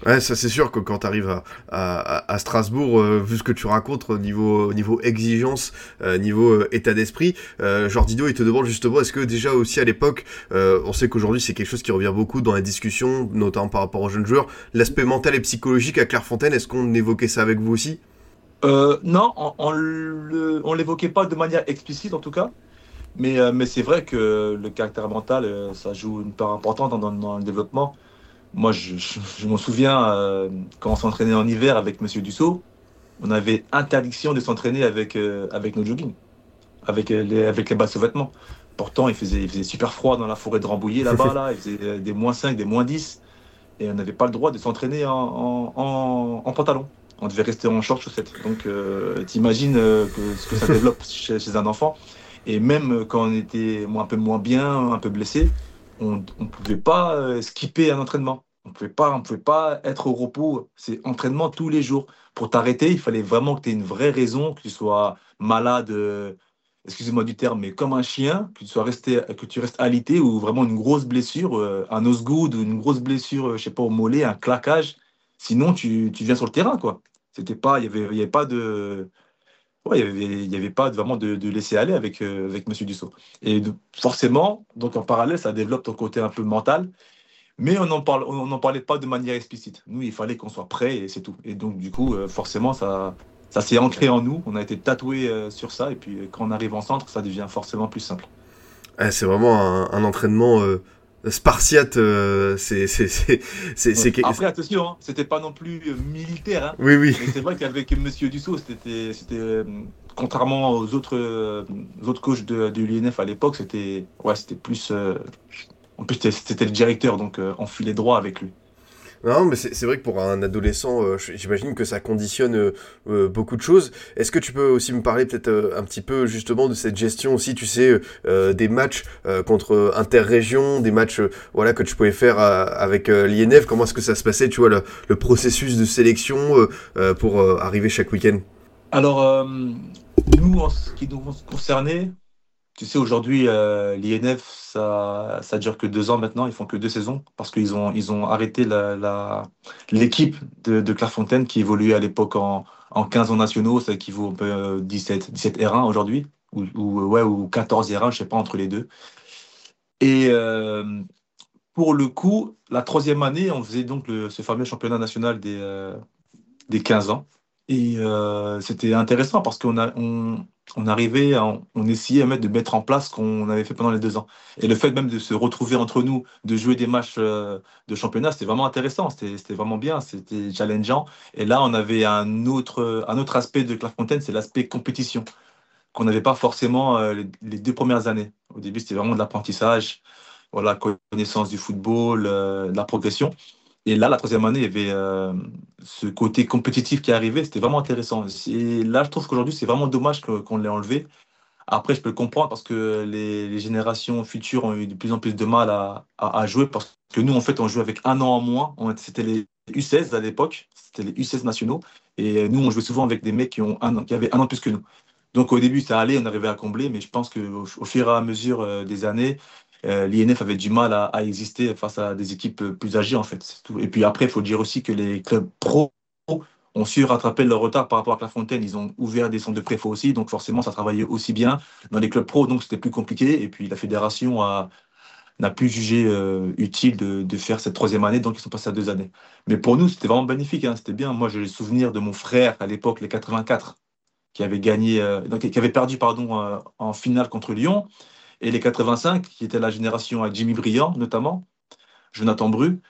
[0.07, 4.09] Ça c'est sûr que quand tu arrives à, Strasbourg, euh, vu ce que tu racontes
[4.09, 9.01] au niveau, niveau exigence, euh, niveau euh, état d'esprit, euh, Jordido il te demande justement,
[9.01, 12.13] est-ce que déjà aussi à l'époque, euh, on sait qu'aujourd'hui c'est quelque chose qui revient
[12.15, 16.07] beaucoup dans la discussion, notamment par rapport aux jeunes joueurs, l'aspect mental et psychologique à
[16.07, 18.01] Clairefontaine, est-ce qu'on évoquait ça avec vous aussi?
[18.63, 22.51] Non, on, on l'évoquait pas de manière explicite en tout cas.
[23.17, 27.97] Mais, c'est vrai que le caractère mental, ça joue une part importante dans le développement.
[28.55, 30.49] Moi, je, je, je m'en souviens euh,
[30.81, 32.63] quand on s'entraînait en hiver avec Monsieur Dussault,
[33.23, 36.15] on avait interdiction de s'entraîner avec, euh, avec nos joggings,
[36.87, 38.33] avec les, avec les bas sous-vêtements.
[38.77, 41.53] Pourtant, il faisait, il faisait super froid dans la forêt de Rambouillet là-bas, là.
[41.53, 43.21] il faisait des moins 5, des moins 10,
[43.79, 46.87] et on n'avait pas le droit de s'entraîner en, en, en, en, pantalon.
[47.21, 48.33] On devait rester en short chaussettes.
[48.43, 50.07] Donc, euh, t'imagines euh,
[50.39, 51.95] ce que ça développe chez, chez, un enfant.
[52.47, 55.51] Et même quand on était un peu moins bien, un peu blessé,
[56.01, 58.45] on ne pouvait pas euh, skipper un entraînement.
[58.65, 60.71] On ne pouvait pas, être au repos.
[60.77, 62.07] C'est entraînement tous les jours.
[62.35, 65.91] Pour t'arrêter, il fallait vraiment que tu aies une vraie raison, que tu sois malade,
[65.91, 66.35] euh,
[66.85, 68.65] excusez-moi du terme, mais comme un chien, que
[69.47, 73.57] tu, restes alité ou vraiment une grosse blessure, euh, un osgood ou une grosse blessure,
[73.57, 74.97] je sais pas, au mollet, un claquage.
[75.39, 77.03] Sinon, tu, viens sur le terrain, quoi.
[77.39, 79.11] Il y avait, y avait pas de,
[79.85, 82.87] ouais, il n'y avait, pas vraiment de, laisser aller avec, euh, M.
[82.87, 83.13] Dussault.
[83.43, 83.63] Et
[83.93, 86.91] forcément, donc en parallèle, ça développe ton côté un peu mental,
[87.59, 89.83] mais on n'en parlait pas de manière explicite.
[89.87, 91.37] Nous, il fallait qu'on soit prêt et c'est tout.
[91.45, 93.15] Et donc, du coup, euh, forcément, ça,
[93.61, 94.43] s'est ancré en nous.
[94.47, 95.93] On a été tatoué euh, sur ça.
[95.93, 98.27] Et puis, quand on arrive en centre, ça devient forcément plus simple.
[99.11, 100.63] c'est vraiment un entraînement
[101.29, 103.41] spartiate, euh, c'est c'est c'est
[103.75, 104.25] c'est ouais.
[104.25, 106.65] Après attention, hein, c'était pas non plus euh, militaire.
[106.65, 106.75] Hein.
[106.79, 107.17] Oui oui.
[107.33, 109.65] C'est vrai qu'avec Monsieur Dussault, c'était c'était euh,
[110.17, 111.65] contrairement aux autres euh,
[112.03, 115.19] aux autres coachs de, de l'INF à l'époque, c'était ouais c'était plus euh,
[115.99, 118.51] en plus c'était le directeur donc on filait droit avec lui.
[119.23, 122.73] Non, mais c'est vrai que pour un adolescent, euh, j'imagine que ça conditionne euh,
[123.07, 123.93] euh, beaucoup de choses.
[124.17, 126.97] Est-ce que tu peux aussi me parler peut-être euh, un petit peu justement de cette
[126.97, 129.05] gestion aussi, tu sais, des matchs
[129.47, 131.21] contre interrégions, des matchs
[131.53, 134.69] voilà que tu pouvais faire avec l'INF Comment est-ce que ça se passait, tu vois,
[134.69, 136.69] le, le processus de sélection
[137.19, 138.41] pour arriver chaque week-end?
[138.93, 142.11] Alors, nous, en ce qui nous concernait,
[142.81, 146.47] tu sais, aujourd'hui, euh, l'INF, ça, ça dure que deux ans maintenant.
[146.47, 148.67] Ils font que deux saisons parce qu'ils ont, ils ont arrêté
[149.93, 153.81] l'équipe de, Clairefontaine qui évoluait à l'époque en, en 15 ans nationaux.
[153.81, 158.17] Ça équivaut un peu 17, 17 R1 aujourd'hui ou, ou, ouais, ou 14 R1, je
[158.17, 158.89] sais pas, entre les deux.
[160.01, 161.03] Et euh,
[161.75, 165.59] pour le coup, la troisième année, on faisait donc le, ce fameux championnat national des,
[165.61, 165.99] euh,
[166.71, 167.27] des 15 ans.
[167.69, 169.93] Et euh, c'était intéressant parce qu'on a,
[170.77, 173.99] on arrivait, à, on essayait de mettre en place ce qu'on avait fait pendant les
[173.99, 174.27] deux ans.
[174.59, 177.95] Et le fait même de se retrouver entre nous, de jouer des matchs euh, de
[177.95, 181.07] championnat, c'était vraiment intéressant, c'était vraiment bien, c'était challengeant.
[181.35, 185.25] Et là, on avait un autre, un autre aspect de Clairefontaine, c'est l'aspect compétition,
[185.93, 188.33] qu'on n'avait pas forcément euh, les, deux premières années.
[188.55, 190.03] Au début, c'était vraiment de l'apprentissage,
[190.53, 190.79] voilà,
[191.11, 193.35] connaissance du football, euh, la progression.
[193.87, 195.33] Et là, la troisième année, il y avait euh,
[195.83, 197.45] ce côté compétitif qui arrivé.
[197.45, 198.27] C'était vraiment intéressant.
[198.47, 201.07] Et là, je trouve qu'aujourd'hui, c'est vraiment dommage qu'on qu l'ait enlevé.
[201.67, 205.19] Après, je peux le comprendre parce que les, générations futures ont eu de plus en
[205.19, 205.71] plus de mal
[206.19, 208.75] à, jouer parce que nous, en fait, on jouait avec un an en moins.
[208.97, 211.81] C'était les U16 à l'époque, c'était les U16 nationaux.
[212.19, 214.61] Et nous, on jouait souvent avec des mecs qui, ont qui avaient un an plus
[214.61, 214.83] que nous.
[215.33, 218.09] Donc au début, ça allait, on arrivait à combler, mais je pense qu'au au fur
[218.09, 219.39] et à mesure euh, des années,
[219.87, 223.63] euh, l'INF avait du mal à, exister face à des équipes plus âgées, en fait.
[223.79, 225.93] Et puis après, il faut dire aussi que les clubs pro
[226.75, 228.63] ont su rattraper leur retard par rapport à Clairefontaine.
[228.63, 231.59] Ils ont ouvert des centres de préfaux aussi, donc forcément, ça travaillait aussi bien
[231.91, 233.43] dans les clubs pro, donc c'était plus compliqué.
[233.43, 234.71] Et puis la fédération a
[235.41, 238.73] n'a plus jugé euh, utile de, faire cette troisième année, donc ils sont passés à
[238.73, 239.11] deux années.
[239.49, 241.15] Mais pour nous, c'était vraiment bénéfique, hein, c'était bien.
[241.15, 243.79] Moi, j'ai le souvenir de mon frère à l'époque, les 84,
[244.35, 247.87] qui avait gagné, euh, qui avait perdu pardon, en finale contre Lyon
[248.41, 251.47] et les 85, qui était la génération à Jimmy Briand notamment,
[252.13, 252.81] Jonathan Bru.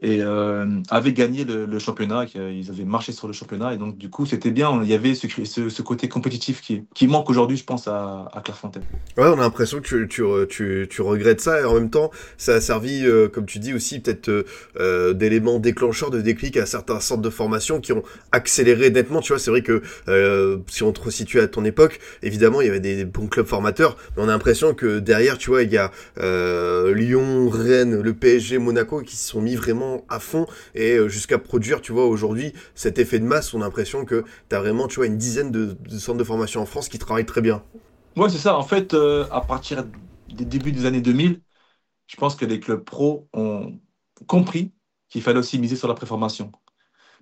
[0.00, 3.76] Et euh, avaient gagné le, le championnat, qui- ils avaient marché sur le championnat, et
[3.76, 7.06] donc du coup c'était bien, il y avait ce, ce, ce côté compétitif qui, qui
[7.06, 8.82] manque aujourd'hui, je pense, à, à Clairefontaine.
[9.16, 12.10] Ouais, on a l'impression que tu, tu, tu, tu regrettes ça et en même temps,
[12.36, 14.44] ça a servi, euh, comme tu dis aussi, peut-être euh,
[14.80, 18.02] euh, d'éléments déclencheurs, de déclic à certains centres de formation qui ont
[18.32, 19.20] accéléré nettement.
[19.20, 22.66] Tu vois, c'est vrai que euh, si on te resitue à ton époque, évidemment, il
[22.66, 25.72] y avait des bons clubs formateurs, mais on a l'impression que derrière, tu vois, il
[25.72, 30.46] y a euh, Lyon, Rennes, le PSG, Monaco qui se sont mis vraiment à fond
[30.74, 33.54] et euh, jusqu'à produire, tu vois, aujourd'hui, cet effet de masse.
[33.54, 36.60] On a l'impression que tu as vraiment, tu vois, une dizaine de, centres de formation
[36.60, 37.62] en France qui travaillent très bien.
[38.16, 38.56] Ouais, c'est ça.
[38.56, 39.84] En fait, euh, à partir
[40.28, 41.40] des débuts des années 2000,
[42.06, 43.78] je pense que les clubs pro ont
[44.26, 44.72] compris
[45.08, 46.52] qu'il fallait aussi miser sur la préformation.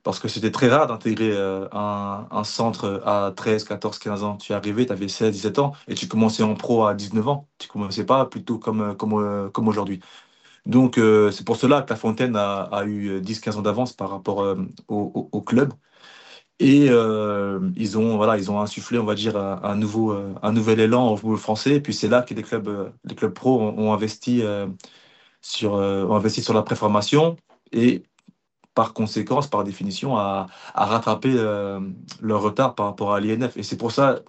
[0.03, 4.37] Parce que c'était très rare d'intégrer euh, un, centre à 13, 14, 15 ans.
[4.37, 7.29] Tu es arrivé, tu avais 16, 17 ans et tu commençais en pro à 19
[7.29, 7.49] ans.
[7.59, 10.01] Tu commençais pas plutôt comme, comme, comme aujourd'hui.
[10.67, 14.43] Donc, euh, c'est pour cela que La Fontaine a, eu 10-15 ans d'avance par rapport
[14.43, 14.57] euh,
[14.89, 15.73] au, club.
[16.61, 20.53] Et euh, ils ont voilà, ils ont insufflé, on va dire, un, nouveau euh, un
[20.53, 21.77] nouvel élan au football français.
[21.77, 24.67] Et puis c'est là que les clubs euh, les clubs pro ont, investi euh,
[25.43, 27.37] sur euh, ont investi sur la préformation
[27.73, 28.05] et
[28.75, 31.81] par conséquence, par définition, à, à rattraper euh,
[32.21, 33.57] leur retard par rapport à l'INF.
[33.57, 34.21] Et c'est pour ça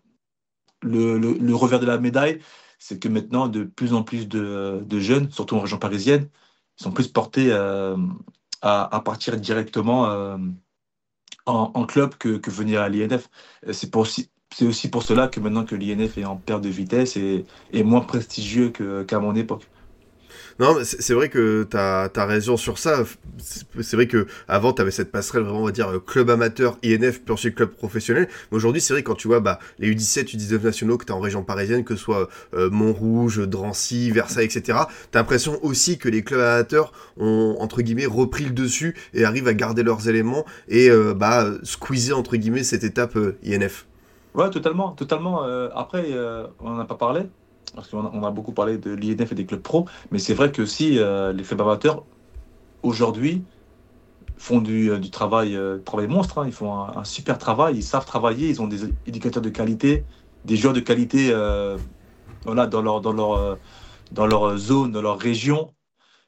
[0.84, 2.40] le revers de la médaille,
[2.82, 6.28] c'est que maintenant de plus en plus de, jeunes, surtout en région parisienne,
[6.78, 7.96] sont plus portés euh,
[8.62, 10.08] à, partir directement.
[10.10, 10.38] euh,
[11.46, 13.30] en, club que, venir à l'INF.
[13.72, 17.84] C'est aussi, pour cela que maintenant que l'INF est en perte de vitesse et est
[17.84, 19.68] moins prestigieux qu'à mon époque.
[20.62, 23.04] Non, c'est vrai que t'as as raison sur ça.
[23.40, 27.24] C'est vrai que avant t'avais cette passerelle vraiment, on va dire, euh, club amateur, INF,
[27.24, 28.28] puis ensuite club professionnel.
[28.52, 31.20] Mais aujourd'hui, c'est vrai quand tu vois bah, les U17, U19 nationaux que t'as en
[31.20, 34.78] région parisienne, que ce soit euh, Montrouge, Drancy, Versailles, etc.
[35.10, 39.48] T'as l'impression aussi que les clubs amateurs ont entre guillemets repris le dessus et arrivent
[39.48, 43.88] à garder leurs éléments et euh, bah squeezer entre guillemets cette étape INF.
[44.36, 45.42] Ouais, totalement, totalement.
[45.76, 46.06] Après,
[46.60, 47.24] on n'en a pas parlé,
[47.76, 50.66] parce qu'on a, beaucoup parlé de l'INF et des clubs pro, mais c'est vrai que
[50.66, 52.04] si euh, les clubs amateurs,
[52.84, 53.44] aujourd'hui,
[54.38, 56.44] font du, euh, travail, euh, travail monstre, hein.
[56.48, 60.04] ils font un, super travail, ils savent travailler, ils ont des éducateurs de qualité,
[60.46, 61.32] des joueurs de qualité
[62.44, 63.60] voilà, dans, leur, dans, leur,
[64.12, 65.72] dans leur zone, dans leur région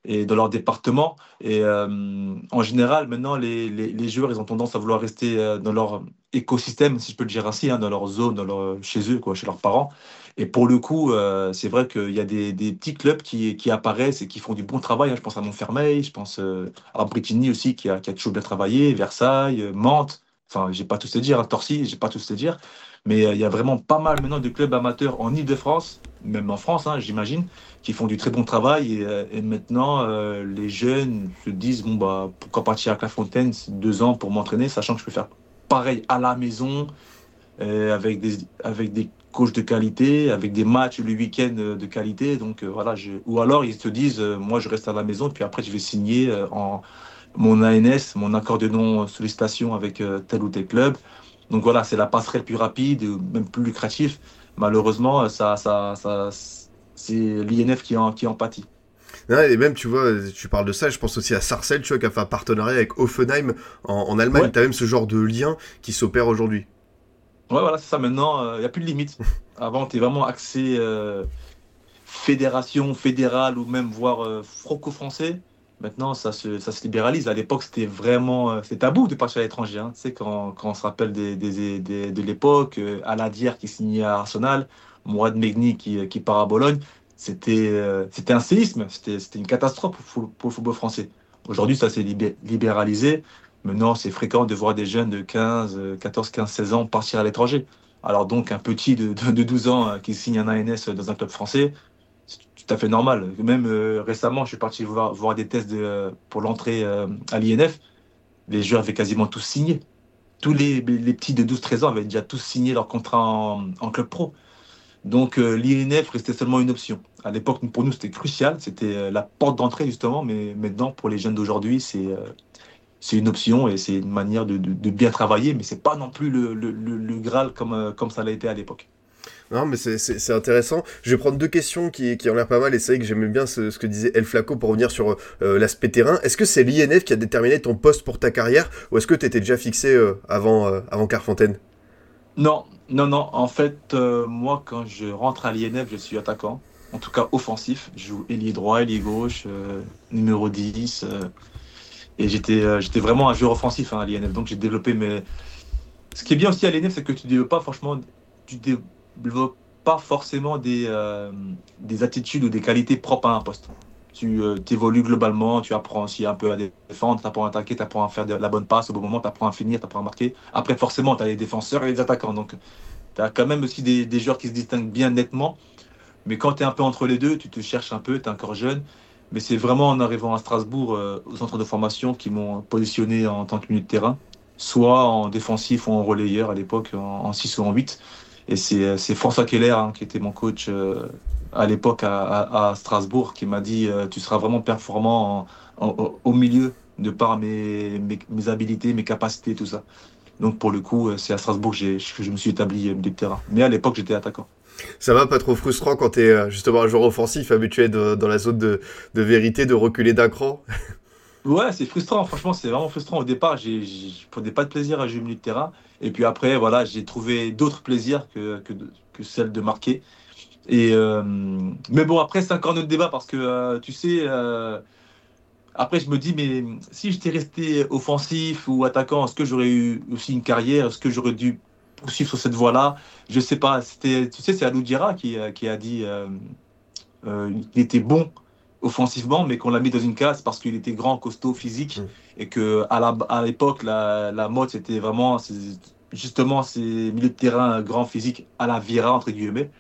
[0.06, 1.16] et dans leur département.
[1.42, 6.04] Et en général, maintenant, les, les, joueurs, ils ont tendance à vouloir rester dans leur
[6.34, 8.38] écosystème, si je peux le dire ainsi, hein, dans leur zone,
[8.84, 9.90] chez eux, chez leurs parents.
[10.38, 14.22] Et pour le coup, euh, c'est vrai qu'il y a des, petits clubs qui, apparaissent
[14.22, 15.12] et qui font du bon travail.
[15.12, 15.16] hein.
[15.16, 18.94] Je pense à Montfermeil, je pense euh, à Bretigny aussi, qui a, toujours bien travaillé,
[18.94, 20.22] Versailles, euh, Mantes.
[20.50, 22.60] Enfin, j'ai pas tous les dire, hein, Torcy, j'ai pas tous les dire.
[23.06, 26.58] Mais il y a vraiment pas mal maintenant de clubs amateurs en Ile-de-France, même en
[26.58, 27.48] France, hein, j'imagine,
[27.82, 29.04] qui font du très bon travail.
[29.32, 30.08] Et, maintenant,
[30.42, 34.94] les jeunes se disent bon, bah, pourquoi partir à Clairefontaine deux ans pour m'entraîner, sachant
[34.94, 35.28] que je peux faire
[35.68, 36.88] pareil à la maison,
[37.60, 42.38] avec, des, avec des coachs de qualité, avec des matchs le week-end euh, de qualité.
[42.38, 43.14] Donc euh, voilà, je...
[43.26, 45.72] Ou alors ils se disent euh, moi, je reste à la maison, puis après, je
[45.72, 46.82] vais signer euh, en
[47.36, 50.98] mon ANS, mon accord de non-sollicitation avec euh, tel ou tel club.
[51.50, 54.20] Donc voilà, c'est la passerelle plus rapide, euh, même plus lucratif.
[54.56, 56.30] Malheureusement, ça, ça, ça,
[56.94, 58.66] c'est l'INF qui en, qui en pâtit.
[59.30, 61.90] Ouais, et même, tu vois, tu parles de ça, je pense aussi à Sarcelles, tu
[61.90, 64.44] vois, qui a fait un partenariat avec Offenheim en, en Allemagne.
[64.44, 64.52] Ouais.
[64.52, 66.68] T'as même ce genre de lien qui s'opère aujourd'hui.
[67.52, 68.00] Ouais, voilà, c'est ça.
[68.00, 69.18] Maintenant, il n'y a plus de limite.
[69.56, 71.26] Avant, tu es vraiment axé euh,
[72.06, 75.44] fédération, fédérale ou même voire euh, franco-français.
[75.80, 77.28] Maintenant, ça se, ça se libéralise.
[77.28, 79.80] À l'époque, c'était vraiment euh, c'est tabou de partir à l'étranger.
[79.80, 79.92] Hein.
[79.96, 83.68] Tu sais, quand, quand on se rappelle des, des, des- de l'époque, euh, Aladier qui
[83.68, 84.70] signait à Arsenal,
[85.06, 86.80] Mourad Megni qui, qui part à Bologne,
[87.16, 91.10] c'était euh, un séisme, c'était c'était une catastrophe pour, pour le football français.
[91.48, 93.24] Aujourd'hui, ça s'est libé- libéralisé.
[93.64, 97.20] Maintenant, c'est fréquent de voir des jeunes de 15, euh, 14, 15, 16 ans partir
[97.20, 97.66] à l'étranger.
[98.04, 101.10] Alors donc, un petit de, de, de 12 ans euh, qui signe un ANS dans
[101.10, 101.74] un club français,
[102.28, 103.32] c'est tout à fait normal.
[103.42, 107.80] Même euh, récemment, je suis parti voir, des tests euh, pour l'entrée à l'INF.
[108.50, 109.80] Les joueurs avaient quasiment tous signé.
[110.42, 114.34] Tous les, petits de 12-13 ans avaient déjà tous signé leur contrat en, club pro.
[115.06, 117.00] Donc l'INF restait seulement une option.
[117.24, 118.58] À l'époque, pour nous, c'était crucial.
[118.60, 120.24] C'était la porte d'entrée, justement.
[120.24, 122.10] Mais maintenant, pour les jeunes d'aujourd'hui, c'est
[123.06, 125.54] c'est une option et c'est une manière de, de- de bien travailler.
[125.54, 128.32] Mais c'est pas non plus le, le- le- le Graal comme, euh, comme ça l'a
[128.32, 128.88] été à l'époque.
[129.52, 130.84] Non, mais c'est- intéressant.
[131.04, 133.06] Je vais prendre deux questions qui, qui ont l'air pas mal, et c'est vrai que
[133.06, 136.20] j'aimais bien ce, ce que disait El Flaco pour revenir sur euh, l'aspect terrain.
[136.24, 139.16] Est-ce que c'est l'INF qui a déterminé ton poste pour ta carrière, ou est-ce que
[139.16, 141.58] tu étais déjà fixé euh, avant, euh, avant Carfontaine?
[142.38, 143.30] Non, non, non.
[143.34, 146.62] En fait, moi, quand je rentre à l'INF, je suis attaquant.
[146.92, 147.92] En tout cas, offensif.
[147.96, 149.48] Je joue ailier droit, ailier gauche,
[150.12, 151.06] numéro 10.
[152.18, 154.34] Et j'étais euh, j'étais vraiment un joueur offensif hein, à l'INF.
[154.34, 155.24] Donc j'ai développé mes.
[156.16, 158.00] Ce qui est bien aussi à l'INF, c'est que tu développes pas franchement,
[158.46, 158.58] tu
[159.16, 161.32] développes pas forcément des, euh,
[161.80, 163.72] des attitudes ou des qualités propres à un poste.
[164.14, 166.58] Tu euh, évolues globalement, tu apprends aussi un peu à
[166.90, 169.20] défendre, tu apprends à attaquer, tu apprends à faire la bonne passe au bon moment,
[169.22, 170.36] tu apprends à finir, tu apprends à marquer.
[170.54, 172.34] Après, forcément, tu as les défenseurs et les attaquants.
[172.34, 172.56] Donc,
[173.16, 175.58] tu as quand même aussi des, des joueurs qui se distinguent bien nettement.
[176.26, 178.30] Mais quand tu es un peu entre les deux, tu te cherches un peu, tu
[178.30, 178.86] es encore jeune.
[179.34, 183.28] Mais c'est vraiment en arrivant à Strasbourg, euh, au centre de formation, qui m'ont positionné
[183.28, 184.22] en tant que milieu de terrain,
[184.58, 188.00] soit en défensif ou en relayeur à l'époque, en, en 6 ou en 8.
[188.48, 191.10] Et c'est euh, c'est François Keller, hein, qui était mon coach euh,
[191.52, 197.10] à l'époque à, Strasbourg, qui m'a dit euh, Tu seras vraiment performant au milieu de
[197.12, 199.86] par mes, mes, mes habilités, mes capacités, tout ça.
[200.40, 203.44] Donc pour le coup, c'est à Strasbourg que, je me suis établi milieu de terrain.
[203.48, 204.50] Mais à l'époque, j'étais attaquant.
[205.00, 208.38] Ça va pas trop frustrant quand t'es euh, justement un joueur offensif habitué dans la
[208.38, 208.80] zone de,
[209.14, 210.64] vérité de reculer d'un cran?
[211.46, 212.24] Ouais, c'est frustrant.
[212.24, 213.20] Franchement, c'est vraiment frustrant.
[213.20, 215.74] Au départ, j'ai- je prenais pas de plaisir à jouer au milieu de terrain.
[216.00, 218.64] Et puis après, voilà, j'ai trouvé d'autres plaisirs que,
[219.22, 220.04] celle de marquer.
[220.72, 221.24] Euh,
[221.90, 224.28] mais bon, après, c'est encore notre débat parce que, euh, tu sais,
[225.76, 230.04] après, je me dis, mais si j'étais resté offensif ou attaquant, est-ce que j'aurais eu
[230.12, 230.88] aussi une carrière?
[230.88, 231.64] Est-ce que j'aurais dû
[232.04, 232.96] poursuivre sur cette voie-là
[233.30, 233.82] Je sais pas.
[233.82, 236.28] C'était, tu sais, c'est Alou Dira qui, euh, qui a dit euh,
[237.26, 238.32] euh, il était bon
[238.82, 242.08] offensivement, mais qu'on l'a mis dans une case parce qu'il était grand, costaud, physique, Mm.
[242.42, 245.38] et que à la- à l'époque, la, la mode, c'était vraiment
[246.12, 246.82] justement ces
[247.14, 249.72] milieux de terrain grand physique à la Vira, entre guillemets.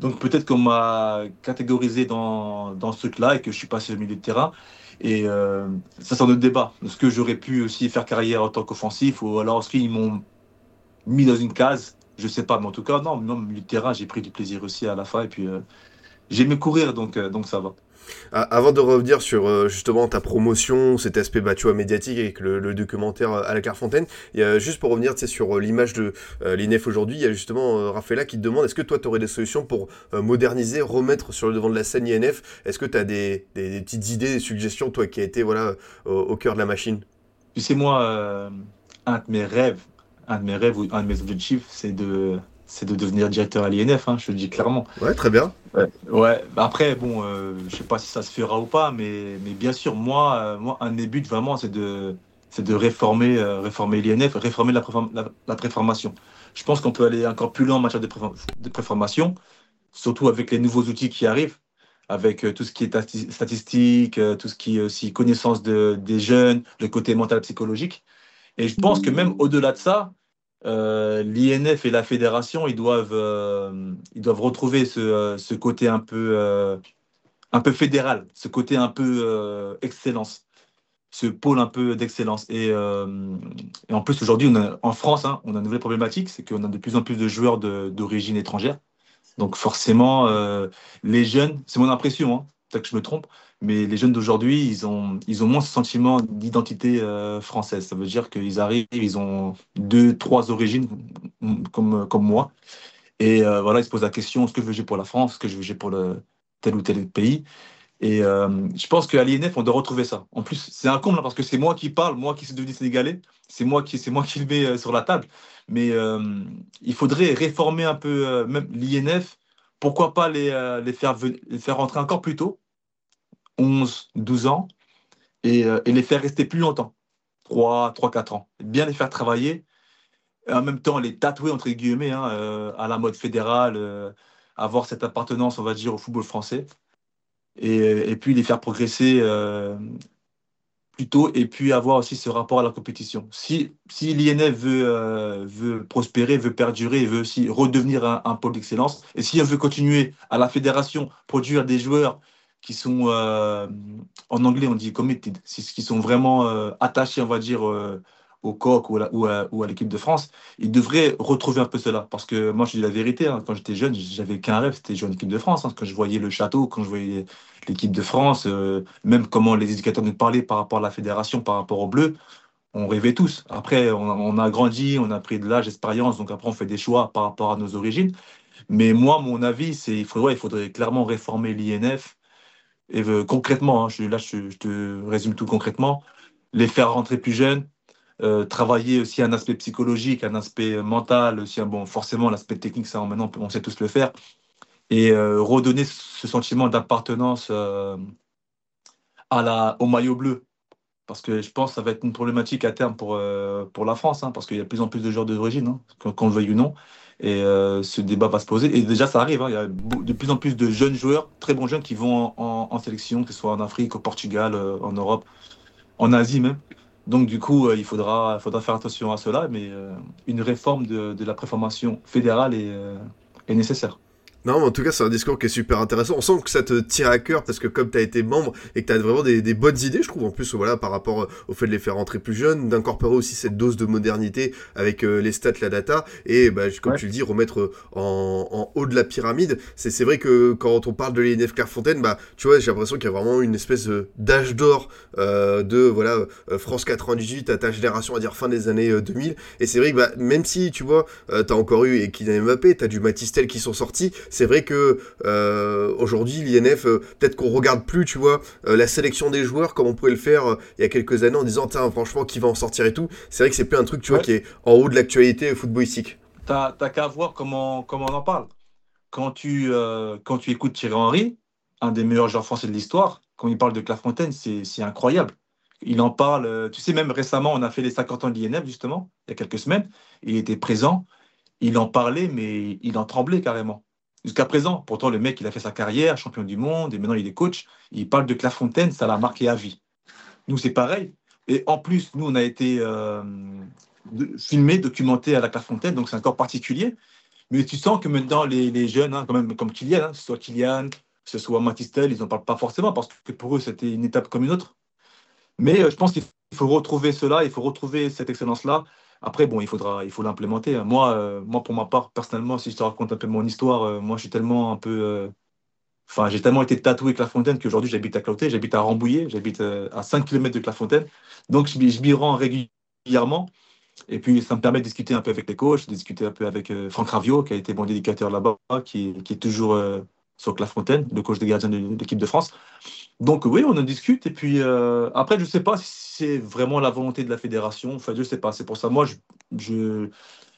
[0.00, 3.96] Donc peut-être qu'on m'a catégorisé dans, dans ce truc-là et que je suis passé au
[3.96, 4.52] milieu de terrain.
[5.00, 5.68] Et euh,
[6.00, 6.72] ça, c'est un autre débat.
[6.84, 10.22] Est-ce que j'aurais pu aussi faire carrière en tant qu'offensif ou alors est-ce qu'ils m'ont
[11.08, 11.96] mis dans une case.
[12.18, 14.62] Je sais pas, mais en tout cas, non, non de terrain, j'ai pris du plaisir
[14.64, 15.60] aussi à la fin et puis euh,
[16.30, 17.74] j'ai aimé courir, donc, euh, donc ça va.
[18.32, 22.18] Ah, Avant de revenir sur euh, justement ta promotion, cet aspect bah, tu vois, médiatique
[22.18, 24.06] avec le, le documentaire euh, à la Clairefontaine,
[24.58, 28.36] juste pour revenir sur l'image de euh, l'INEF aujourd'hui, il y a justement euh, qui
[28.36, 31.54] te demande est-ce que toi tu aurais des solutions pour euh, moderniser, remettre sur le
[31.54, 34.40] devant de la scène INF Est-ce que tu as des, des- des petites idées, des
[34.40, 37.00] suggestions, toi qui as été voilà, au, au cœur de la machine?
[37.54, 38.50] Tu sais, moi,
[39.06, 39.80] un de mes rêves,
[40.28, 43.64] un de mes rêves ou un de mes objectifs, c'est de, c'est de devenir directeur
[43.64, 44.86] à l'INF, hein, je le dis clairement.
[45.00, 45.54] Ouais, très bien.
[45.74, 46.46] Ouais, ouais.
[46.50, 49.54] bah après, bon, euh, je sais pas si ça se fera ou pas, mais, mais
[49.54, 52.18] bien sûr, moi, euh, moi, un de mes buts vraiment, c'est de,
[52.50, 56.14] c'est de réformer, euh, réformer l'INF, réformer la, préform- la, la préformation.
[56.54, 59.34] Je pense qu'on peut aller encore plus loin en matière de, préform- de préformation,
[59.92, 61.58] surtout avec les nouveaux outils qui arrivent,
[62.08, 65.98] avec euh, tout ce qui est stati- statistique, tout ce qui est aussi connaissance de,
[66.00, 68.04] des jeunes, le côté mental psychologique.
[68.58, 70.14] Et je pense que même au-delà de ça,
[70.66, 73.94] euh, l'INF et la fédération, ils doivent, euh,
[74.26, 76.80] retrouver ce, euh, côté un peu,
[77.72, 80.46] fédéral, ce côté un peu excellence,
[81.10, 82.46] ce pôle un peu d'excellence.
[82.48, 86.68] Et, en plus, aujourd'hui, en France, hein, on a une nouvelle problématique, c'est qu'on a
[86.68, 88.78] de plus en plus de joueurs d'origine étrangère.
[89.38, 90.28] Donc forcément,
[91.04, 93.26] les jeunes, c'est mon impression, hein, peut-être que je me trompe,
[93.60, 97.86] mais les jeunes d'aujourd'hui, ils ont, ils ont moins ce sentiment d'identité euh, française.
[97.86, 100.88] Ça veut dire qu'ils arrivent, ils ont deux, trois origines
[101.72, 102.52] comme, comme moi.
[103.20, 105.04] Et euh, voilà, ils se posent la question, est-ce que je veux jouer pour la
[105.04, 106.22] France, est-ce que je veux jouer pour le,
[106.60, 107.44] tel ou tel pays
[108.00, 110.26] Et euh, je pense qu'à l'INF, on doit retrouver ça.
[110.32, 112.54] En plus, c'est un comble hein, parce que c'est moi qui parle, moi qui suis
[112.54, 115.26] devenu sénégalais, c'est moi qui, moi qui le mets euh, sur la table.
[115.68, 116.20] Mais euh,
[116.82, 119.37] il faudrait réformer un peu euh, même l'INF.
[119.80, 121.16] Pourquoi pas les, euh, les, faire
[121.48, 122.60] les faire rentrer encore plus tôt,
[123.58, 124.68] 11, 12 ans,
[125.44, 126.94] et, euh, et les faire rester plus longtemps,
[127.44, 128.48] 3, 3 4 ans.
[128.62, 129.64] Bien les faire travailler,
[130.48, 134.14] et en même temps les tatouer, entre guillemets, hein, euh, à la mode fédérale,
[134.56, 136.66] avoir cette appartenance, on va dire, au football français,
[137.56, 139.20] et puis les faire progresser
[140.98, 143.28] euh, plus tôt, et puis avoir aussi ce rapport à la compétition.
[143.30, 149.02] Si, si l'INF veut, euh, veut prospérer, veut perdurer, veut aussi redevenir un, pôle d'excellence,
[149.14, 152.20] et si on veut continuer à la fédération produire des joueurs
[152.60, 153.68] qui sont, euh,
[154.30, 157.60] en anglais on dit committed, qui sont vraiment euh, attachés, on va dire,
[158.42, 162.06] au coq ou à, l'équipe de France, ils devraient retrouver un peu cela.
[162.10, 164.94] Parce que moi, je dis la vérité, hein, quand j'étais jeune, j'avais qu'un rêve, c'était
[164.94, 165.64] jouer en équipe de France.
[165.64, 165.72] hein.
[165.76, 167.26] Quand je voyais le château, quand je voyais
[167.66, 171.40] l'équipe de France, euh, même comment les éducateurs nous parlaient par rapport à la fédération,
[171.40, 172.16] par rapport au bleu,
[172.74, 173.44] on rêvait tous.
[173.50, 176.78] Après, on, a grandi, on a pris de l'âge, d'expérience, donc après, on fait des
[176.78, 178.12] choix par rapport à nos origines.
[178.68, 182.16] Mais moi, mon avis, c'est il faudrait, faudrait clairement réformer l'INF.
[182.90, 186.02] Et euh, concrètement, hein, là, je te résume tout concrètement,
[186.52, 187.68] les faire rentrer plus jeunes,
[188.20, 193.00] euh, travailler aussi un aspect psychologique, un aspect mental, aussi bon, forcément l'aspect technique, ça
[193.04, 194.12] maintenant on sait tous le faire,
[194.90, 197.96] et euh, redonner ce sentiment d'appartenance euh,
[199.30, 200.44] à au maillot bleu.
[201.06, 203.20] parce que je pense que ça va être une problématique à terme pour,
[203.72, 205.68] pour la France, hein, parce qu'il y a de plus en plus de joueurs d'origine,
[205.68, 206.74] hein, qu'on le veuille ou non.
[207.20, 207.40] Et
[207.82, 208.76] ce débat va se poser.
[208.78, 209.42] Et déjà, ça arrive.
[209.42, 211.94] hein, il y a de plus en plus de jeunes joueurs, très bons jeunes, qui
[211.94, 215.24] vont en, sélection, que ce soit en Afrique, au Portugal, en Europe,
[215.98, 216.58] en Asie même.
[217.08, 219.48] Donc, du coup, euh, il faudra, faire attention à cela.
[219.48, 219.94] Mais euh,
[220.26, 222.98] une réforme de, la préformation fédérale est, euh,
[223.48, 223.98] est nécessaire.
[224.44, 226.14] Non, mais en tout cas, c'est un discours qui est super intéressant.
[226.16, 228.52] On sent que ça te tire à cœur parce que comme tu as été membre
[228.74, 230.90] et que tu as vraiment des, des bonnes idées, je trouve, en plus, voilà, par
[230.90, 233.84] rapport euh, au fait de les faire rentrer plus jeunes, d'incorporer aussi cette dose de
[233.84, 236.98] modernité avec euh, les stats, la data, et bah, comme Ouais.
[236.98, 239.58] tu le dis, remettre euh, en, en haut de la pyramide.
[239.76, 243.04] C'est vrai que quand on parle de l'INF Clairefontaine, bah, tu vois, j'ai l'impression qu'il
[243.04, 246.16] y a vraiment une espèce d'âge d'or euh, de voilà
[246.58, 249.34] France 98 à ta génération, à dire fin des années euh, 2000.
[249.60, 252.44] Et c'est vrai que bah, même si, tu vois, euh, t'as encore eu et Kylian
[252.44, 254.12] Mbappé, t'as du Matistel qui sont sortis.
[254.30, 258.86] C'est vrai que euh, aujourd'hui l'INF, euh, peut-être qu'on regarde plus, tu vois, euh, la
[258.86, 261.66] sélection des joueurs comme on pouvait le faire il y a quelques années en disant
[261.66, 263.08] tiens franchement qui va en sortir et tout.
[263.30, 265.54] C'est vrai que c'est plus un truc, tu vois, qui est en haut de l'actualité
[265.54, 266.18] footballistique.
[266.46, 268.46] T'as t'as qu'à voir comment, comment on en parle.
[269.10, 269.70] Quand tu,
[270.24, 271.38] quand tu écoutes Thierry Henry,
[271.80, 275.34] un des meilleurs joueurs français de l'histoire, quand il parle de Clairefontaine, c'est c'est incroyable.
[275.80, 278.66] Il en parle, tu sais, même récemment, on a fait les 50 ans de l'INF,
[278.66, 279.88] justement, il y a quelques semaines.
[280.22, 281.06] Il était présent,
[281.60, 283.84] il en parlait, mais il en tremblait carrément.
[284.28, 287.14] Jusqu'à présent, pourtant, le mec, il a fait sa carrière, champion du monde, et maintenant
[287.14, 287.64] il est coach.
[287.92, 289.80] Il parle de Clairefontaine, ça l'a marqué à vie.
[290.48, 291.14] Nous, c'est pareil.
[291.46, 293.22] Et en plus, nous, on a été euh,
[294.36, 296.94] filmé, documenté à la Clairefontaine, donc c'est encore particulier.
[297.50, 300.36] Mais tu sens que maintenant, les, jeunes, hein, quand même, comme Kylian, hein, ce soit
[300.36, 303.90] Kylian, que ce soit Matistel, ils n'en parlent pas forcément parce que pour eux, c'était
[303.90, 304.76] une étape comme une autre.
[305.58, 308.84] Mais euh, je pense qu'il faut retrouver cela, il faut retrouver cette excellence-là.
[309.22, 310.76] Après, bon, il faudra, il faut l'implémenter.
[310.76, 310.84] hein.
[310.84, 313.82] Moi, euh, moi, pour ma part, personnellement, si je te raconte un peu mon histoire,
[313.84, 314.90] euh, moi, je suis tellement un peu.
[314.90, 315.28] euh,
[316.10, 319.60] Enfin, j'ai tellement été tatoué Clairefontaine qu'aujourd'hui, j'habite à côté, j'habite à Rambouillet, j'habite
[319.92, 321.06] à 5 km de Clairefontaine.
[321.50, 323.48] Donc, je, je m'y rends régulièrement.
[324.08, 326.32] Et puis, ça me permet de discuter un peu avec les coachs, de discuter un
[326.32, 329.74] peu avec Franck Ravio, qui a été mon dédicateur là-bas, qui, est- toujours
[330.38, 332.52] sur Clairefontaine, le coach des gardiens de, l'équipe de France.
[333.20, 334.26] Donc, oui, on en discute.
[334.26, 337.36] Et puis, euh, après, je ne sais pas si c'est vraiment la volonté de la
[337.36, 337.96] fédération.
[337.96, 338.52] Enfin, je ne sais pas.
[338.52, 339.06] C'est pour ça, moi,
[339.56, 340.08] je,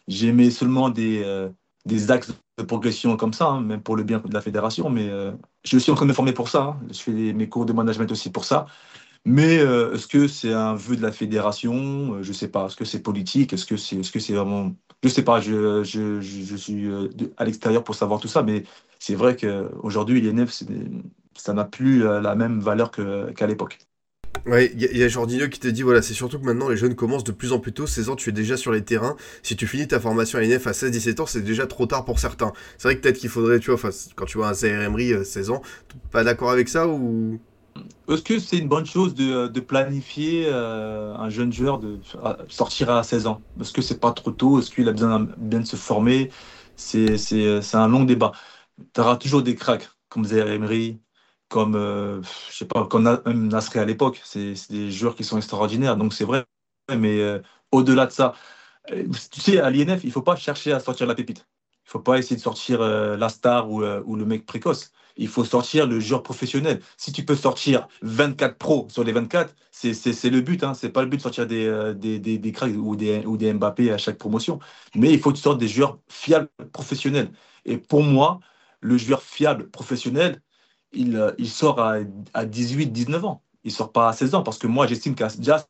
[0.06, 1.48] j'aimais seulement des, euh,
[1.86, 4.90] des axes de progression comme ça, hein, même pour le bien de la fédération.
[4.90, 5.32] Mais euh,
[5.64, 6.62] je suis en train de me former pour ça.
[6.62, 6.80] hein.
[6.92, 8.66] Je fais mes cours de management aussi pour ça.
[9.26, 12.22] Mais est-ce que c'est un vœu de la fédération?
[12.22, 12.66] Je ne sais pas.
[12.66, 13.52] Est-ce que c'est politique?
[13.52, 14.72] Est-ce que c'est est -ce c'est vraiment.
[15.02, 15.40] Je ne sais pas.
[15.42, 16.88] Je, je, je, je suis
[17.36, 18.42] à l'extérieur pour savoir tout ça.
[18.42, 18.64] Mais
[19.00, 20.62] c'est vrai qu'aujourd'hui, l'INF,
[21.36, 23.78] ça n'a plus euh, la même valeur qu'à l'époque.
[24.46, 26.68] Ouais, il y, a- y a Jordinho qui te dit voilà, c'est surtout que maintenant
[26.68, 27.86] les jeunes commencent de plus en plus tôt.
[27.86, 29.16] 16 ans, tu es déjà sur les terrains.
[29.42, 32.18] Si tu finis ta formation à l'INF à 16-17 ans, c'est déjà trop tard pour
[32.18, 32.52] certains.
[32.78, 35.50] C'est vrai que peut-être qu'il faudrait, tu vois, quand tu vois un Emery, euh, 16
[35.50, 35.62] ans,
[36.10, 37.38] pas d'accord avec ça ou?
[38.08, 42.38] Est-ce que c'est une bonne chose de, de planifier euh, un jeune joueur de à-
[42.48, 43.40] sortir à 16 ans?
[43.60, 46.30] Est-ce que c'est pas trop tôt Est-ce qu'il a besoin bien de se former?
[46.76, 47.16] C'est
[47.74, 48.32] un long débat.
[48.94, 51.00] Tu auras toujours des cracks comme Zaire Emery,
[51.48, 54.20] comme, euh, je sais pas, comme Nasri à l'époque.
[54.24, 55.96] C'est des joueurs qui sont extraordinaires.
[55.96, 56.44] Donc c'est vrai.
[56.96, 57.40] Mais euh,
[57.72, 58.34] au-delà de ça,
[58.92, 61.46] euh, tu sais, à l'INF, il ne faut pas chercher à sortir la pépite.
[61.84, 64.92] Il ne faut pas essayer de sortir euh, la star ou, le mec précoce.
[65.16, 66.80] Il faut sortir le joueur professionnel.
[66.96, 70.62] Si tu peux sortir 24 pros sur les 24, c'est le but.
[70.64, 70.74] Hein.
[70.74, 73.36] Ce n'est pas le but de sortir des, des, des, des cracks ou des, ou
[73.36, 74.60] des Mbappé à chaque promotion.
[74.94, 77.32] Mais il faut que tu sortes des joueurs fiables professionnels.
[77.64, 78.40] Et pour moi,
[78.80, 80.42] le joueur fiable professionnel,
[80.92, 81.96] il, euh, sort à,
[82.34, 83.42] à 18, 19 ans.
[83.64, 84.42] Il ne sort pas à 16 ans.
[84.42, 85.66] Parce que moi, j'estime qu'à déjà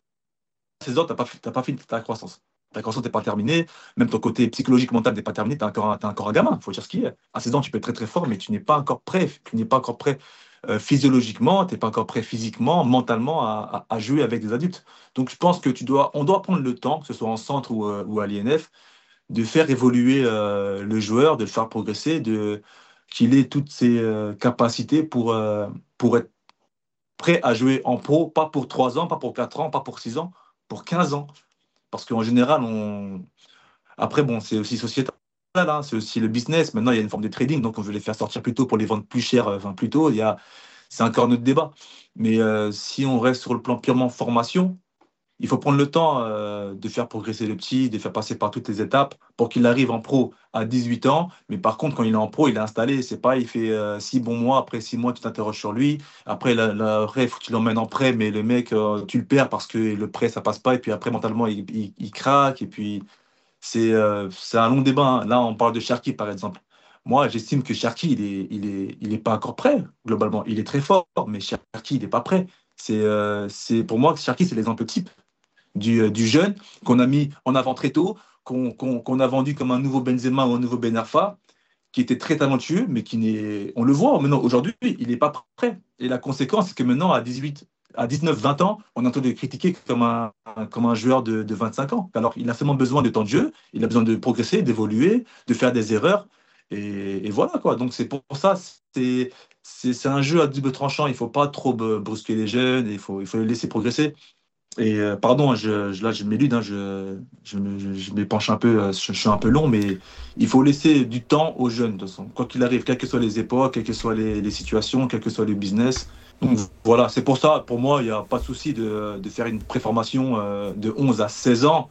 [0.83, 2.41] 16 ans, tu n'as pas, fini ta croissance.
[2.73, 3.67] Ta croissance n'est pas terminée.
[3.97, 5.59] Même ton côté psychologique, mental n'est pas terminé.
[5.59, 5.91] Tu es encore,
[6.29, 6.57] un- gamin.
[6.61, 7.15] Il faut dire ce qu'il est.
[7.35, 9.29] À 16 ans, tu peux être très très fort, mais tu n'es pas encore prêt.
[9.45, 10.19] Tu n'es pas encore prêt
[10.69, 14.85] euh, physiologiquement, tu n'es pas encore prêt physiquement, mentalement à, jouer avec des adultes.
[15.15, 17.39] Donc je pense que tu dois, on doit prendre le temps, que ce soit en
[17.39, 18.71] centre ou, euh, à l'INF,
[19.31, 22.63] de faire évoluer le joueur, de le faire progresser, de
[23.11, 26.31] qu'il ait toutes ses euh, capacités pour, euh, pour être
[27.19, 29.99] prêt à jouer en pro, pas pour 3 ans, pas pour 4 ans, pas pour
[30.01, 30.33] 6 ans,
[30.69, 31.27] pour 15 ans.
[31.91, 33.25] Parce qu'en général, on...
[33.99, 35.15] après, bon, c'est aussi sociétal,
[35.57, 36.75] hein, c'est aussi le business.
[36.75, 38.55] Maintenant, il y a une forme de trading, donc on veut les faire sortir plus
[38.55, 40.11] tôt pour les vendre plus cher, euh, enfin plus tôt.
[40.11, 40.39] Il y a...
[40.89, 41.73] C'est encore notre débat.
[42.17, 44.79] Mais euh, si on reste sur le plan purement formation,
[45.41, 48.51] il faut prendre le temps euh, de faire progresser le petit, de faire passer par
[48.51, 51.31] toutes les étapes pour qu'il arrive en pro à 18 ans.
[51.49, 53.01] Mais par contre, quand il est en pro, il est installé.
[53.01, 54.59] C'est pas, il fait euh, six bons mois.
[54.59, 55.99] Après six mois, tu t'interroges sur lui.
[56.27, 59.19] Après, la, la, après, faut que tu l'emmènes en prêt, mais le mec, euh, tu
[59.19, 60.75] le perds parce que le prêt, ça passe pas.
[60.75, 62.61] Et puis après, mentalement, il, craque.
[62.61, 63.03] Et puis,
[63.61, 65.03] c'est un long débat.
[65.07, 65.27] hein.
[65.27, 66.61] Là, on parle de Cherki, par exemple.
[67.07, 68.23] Moi, j'estime que Cherki, il
[68.67, 70.45] est, il, est, pas encore prêt, globalement.
[70.47, 72.47] Il est très fort, mais Cherki, il n'est pas prêt.
[72.77, 75.09] C'est pour moi, Cherki, c'est l'exemple type
[75.75, 76.55] du, euh, jeune
[76.85, 80.55] qu'on a mis en avant très tôt, qu'on, a vendu comme un nouveau Benzema ou
[80.55, 81.39] un nouveau Ben Arfa,
[81.93, 83.73] qui était très talentueux, mais qui n'est.
[83.77, 85.79] On le voit maintenant, aujourd'hui, il n'est pas prêt.
[85.99, 89.33] Et la conséquence, c'est que maintenant, à 18, à 19, 20 ans, on entend le
[89.33, 90.33] critiquer comme un,
[90.71, 92.11] comme un joueur de, de 25 ans.
[92.15, 95.25] Alors, il a seulement besoin de temps de jeu, il a besoin de progresser, d'évoluer,
[95.47, 96.29] de faire des erreurs.
[96.71, 97.75] Et, voilà, quoi.
[97.77, 98.55] Donc, c'est pour ça,
[98.95, 101.07] c'est, c'est, c'est un jeu à double tranchant.
[101.09, 104.15] Il ne faut pas trop brusquer les jeunes, il faut, il faut les laisser progresser.
[104.79, 107.59] Et euh, pardon, je, je, là je m'élude, hein, je, je,
[107.95, 109.99] je m'épanche un peu, euh, je, suis un peu long, mais
[110.37, 112.29] il faut laisser du temps aux jeunes, de toute façon.
[112.31, 115.21] Quoi qu'il arrive, quelles que soient les époques, quelles que soient les, les situations, quels
[115.21, 116.07] que soient les business.
[116.41, 119.29] Donc voilà, c'est pour ça, pour moi, il n'y a pas de souci de, de
[119.29, 121.91] faire une préformation euh, de 11 à 16 ans.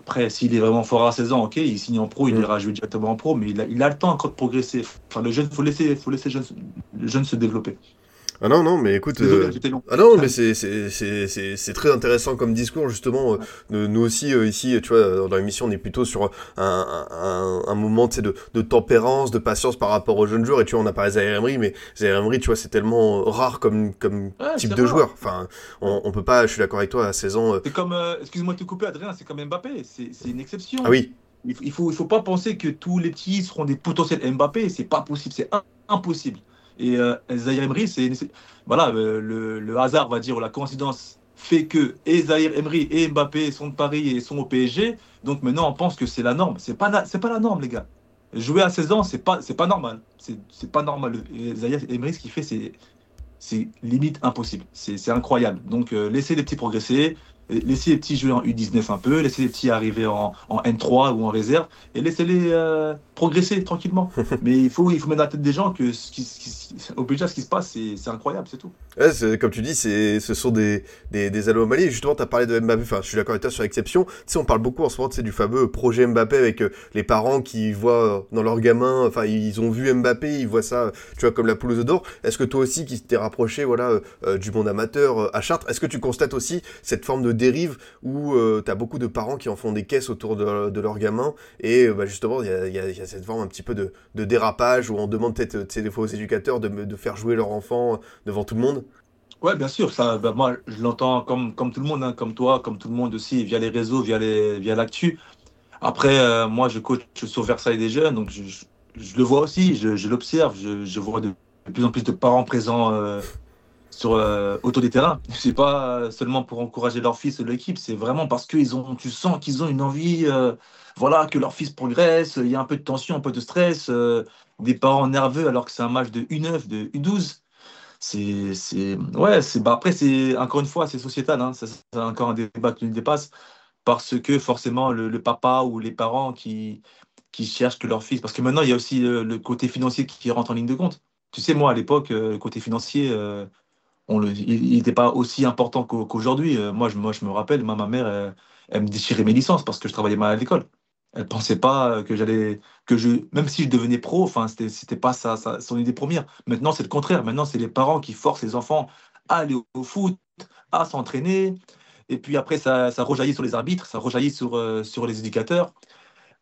[0.00, 2.40] Après, s'il est vraiment fort à 16 ans, ok, il signe en pro, il Mm.
[2.40, 4.82] ira jouer directement en pro, mais il a, il a le temps encore de progresser.
[5.10, 6.46] Enfin, le jeune, faut laisser, faut laisser le jeune,
[6.92, 7.78] le jeune se développer.
[8.40, 9.20] Ah non, non, mais écoute.
[9.20, 9.70] Désolé, euh.
[9.90, 13.36] Ah non, mais c'est c'est- c'est- c'est- c'est très intéressant comme discours, justement.
[13.72, 17.62] euh, nous aussi, euh, ici, tu vois, dans l'émission, on est plutôt sur un, un,
[17.66, 20.60] un moment tu sais, de, de tempérance, de patience par rapport aux jeunes joueurs.
[20.60, 23.24] Et tu vois, on a parlé Zaire Emery, mais Zaire Emery, tu vois, c'est tellement
[23.24, 24.90] rare comme, comme Ouais, type de rare.
[24.90, 25.10] joueur.
[25.14, 25.48] Enfin,
[25.80, 27.54] on, on peut pas, je suis d'accord avec toi, à 16 ans.
[27.54, 30.40] euh, C'est comme, euh, excuse-moi de te couper, Adrien, c'est comme Mbappé, c'est c'est une
[30.40, 30.82] exception.
[30.84, 31.12] Ah oui,
[31.44, 34.20] Il faut, il faut, il faut pas penser que tous les petits seront des potentiels
[34.32, 34.68] Mbappé.
[34.68, 35.50] C'est pas possible, c'est
[35.88, 36.38] impossible.
[36.78, 38.10] Et euh, Zahir Emery, c'est
[38.66, 42.88] voilà, euh, le, le hasard va dire ou la coïncidence fait que et Zahir Emery
[42.90, 44.96] et Mbappé sont de Paris et sont au PSG.
[45.24, 46.56] Donc maintenant, on pense que c'est la norme.
[46.58, 47.86] C'est pas c'est pas la norme, les gars.
[48.34, 50.00] Jouer à 16 ans, c'est pas c'est pas normal.
[50.18, 51.22] C'est pas normal.
[51.34, 52.72] Et Zahir Emery, ce qu'il fait, c'est
[53.38, 54.64] c'est limite impossible.
[54.72, 55.60] C'est incroyable.
[55.64, 57.16] Donc euh, laissez les petits progresser.
[57.50, 61.12] Laissez les petits jouer en U19 un peu, laissez les petits arriver en, en N3
[61.14, 64.10] ou en réserve et laissez-les euh, progresser tranquillement.
[64.42, 66.38] Mais il faut, il faut mettre dans la tête des gens que ce qui, ce
[66.38, 68.70] qui- au budget, ce qui se passe, c'est c'est incroyable, c'est tout.
[68.98, 71.90] Ouais, c'est- comme tu dis, c'est, ce sont des, des, des anomalies.
[71.90, 74.04] Justement, tu as parlé de Mbappé, enfin, je suis d'accord avec toi sur l'exception.
[74.04, 76.70] Tu sais, on parle beaucoup en ce moment sais, du fameux projet Mbappé avec euh,
[76.94, 80.62] les parents qui voient euh, dans leur gamin, enfin, ils ont vu Mbappé, ils voient
[80.62, 82.02] ça, tu vois, comme la poule aux d'or.
[82.24, 85.80] Est-ce que toi aussi, qui t'es rapproché, voilà, euh, du monde amateur à Chartres, est-ce
[85.80, 89.48] que tu constates aussi cette forme de dérive où tu as beaucoup de parents qui
[89.48, 92.78] en font des caisses autour de, de leurs gamins et euh, bah, justement, il y
[92.78, 96.04] a, cette forme un petit peu de, dérapage où on demande peut-être, euh, des fois
[96.04, 98.84] aux éducateurs de, faire jouer leur enfant devant tout le monde
[99.40, 102.34] Ouais, bien sûr, ça, bah, moi, je l'entends comme, comme tout le monde, hein, comme
[102.34, 105.20] toi, comme tout le monde aussi, via les réseaux, via les, via l'actu.
[105.80, 108.64] Après, euh, moi, je coach sur Versailles des jeunes, donc je,
[109.16, 111.32] le vois aussi, je, l'observe, je, vois de,
[111.72, 113.20] plus en plus de parents présents euh,
[113.98, 115.20] sur, euh, autour des terrains.
[115.30, 119.10] C'est pas seulement pour encourager leur fils et l'équipe, c'est vraiment parce qu'ils ont, tu
[119.10, 120.54] sens qu'ils ont une envie, euh,
[120.96, 123.40] voilà, que leur fils progresse, il y a un peu de tension, un peu de
[123.40, 124.24] stress, euh,
[124.60, 127.42] des parents nerveux alors que c'est un match de U9, de U12.
[128.00, 132.34] C'est, ouais, c'est, bah après, c'est, encore une fois, c'est sociétal, hein, c'est encore un
[132.34, 133.30] débat qui nous dépasse,
[133.84, 136.82] parce que forcément, le, papa ou les parents qui,
[137.32, 139.68] qui cherchent que leur fils, parce que maintenant, il y a aussi euh, le côté
[139.68, 141.02] financier qui, rentre en ligne de compte.
[141.32, 143.46] Tu sais, moi, à l'époque, euh, côté financier, euh,
[144.08, 146.56] on il n'était pas aussi important qu'au- qu'aujourd'hui.
[146.56, 148.34] Euh, moi, je, me rappelle, ma mère, elle,
[148.68, 150.64] elle me déchirait mes licences parce que je travaillais mal à l'école.
[151.14, 155.12] Elle pensait pas que j'allais, que je, même si je devenais pro, enfin, c'était, pas
[155.12, 156.26] ça, son idée première.
[156.46, 157.24] Maintenant, c'est le contraire.
[157.24, 158.88] Maintenant, c'est les parents qui forcent les enfants
[159.28, 160.18] à aller au, foot,
[160.72, 161.54] à s'entraîner.
[162.08, 165.18] Et puis après, ça, ça rejaillit sur les arbitres, ça rejaillit sur, euh, sur les
[165.20, 165.72] éducateurs.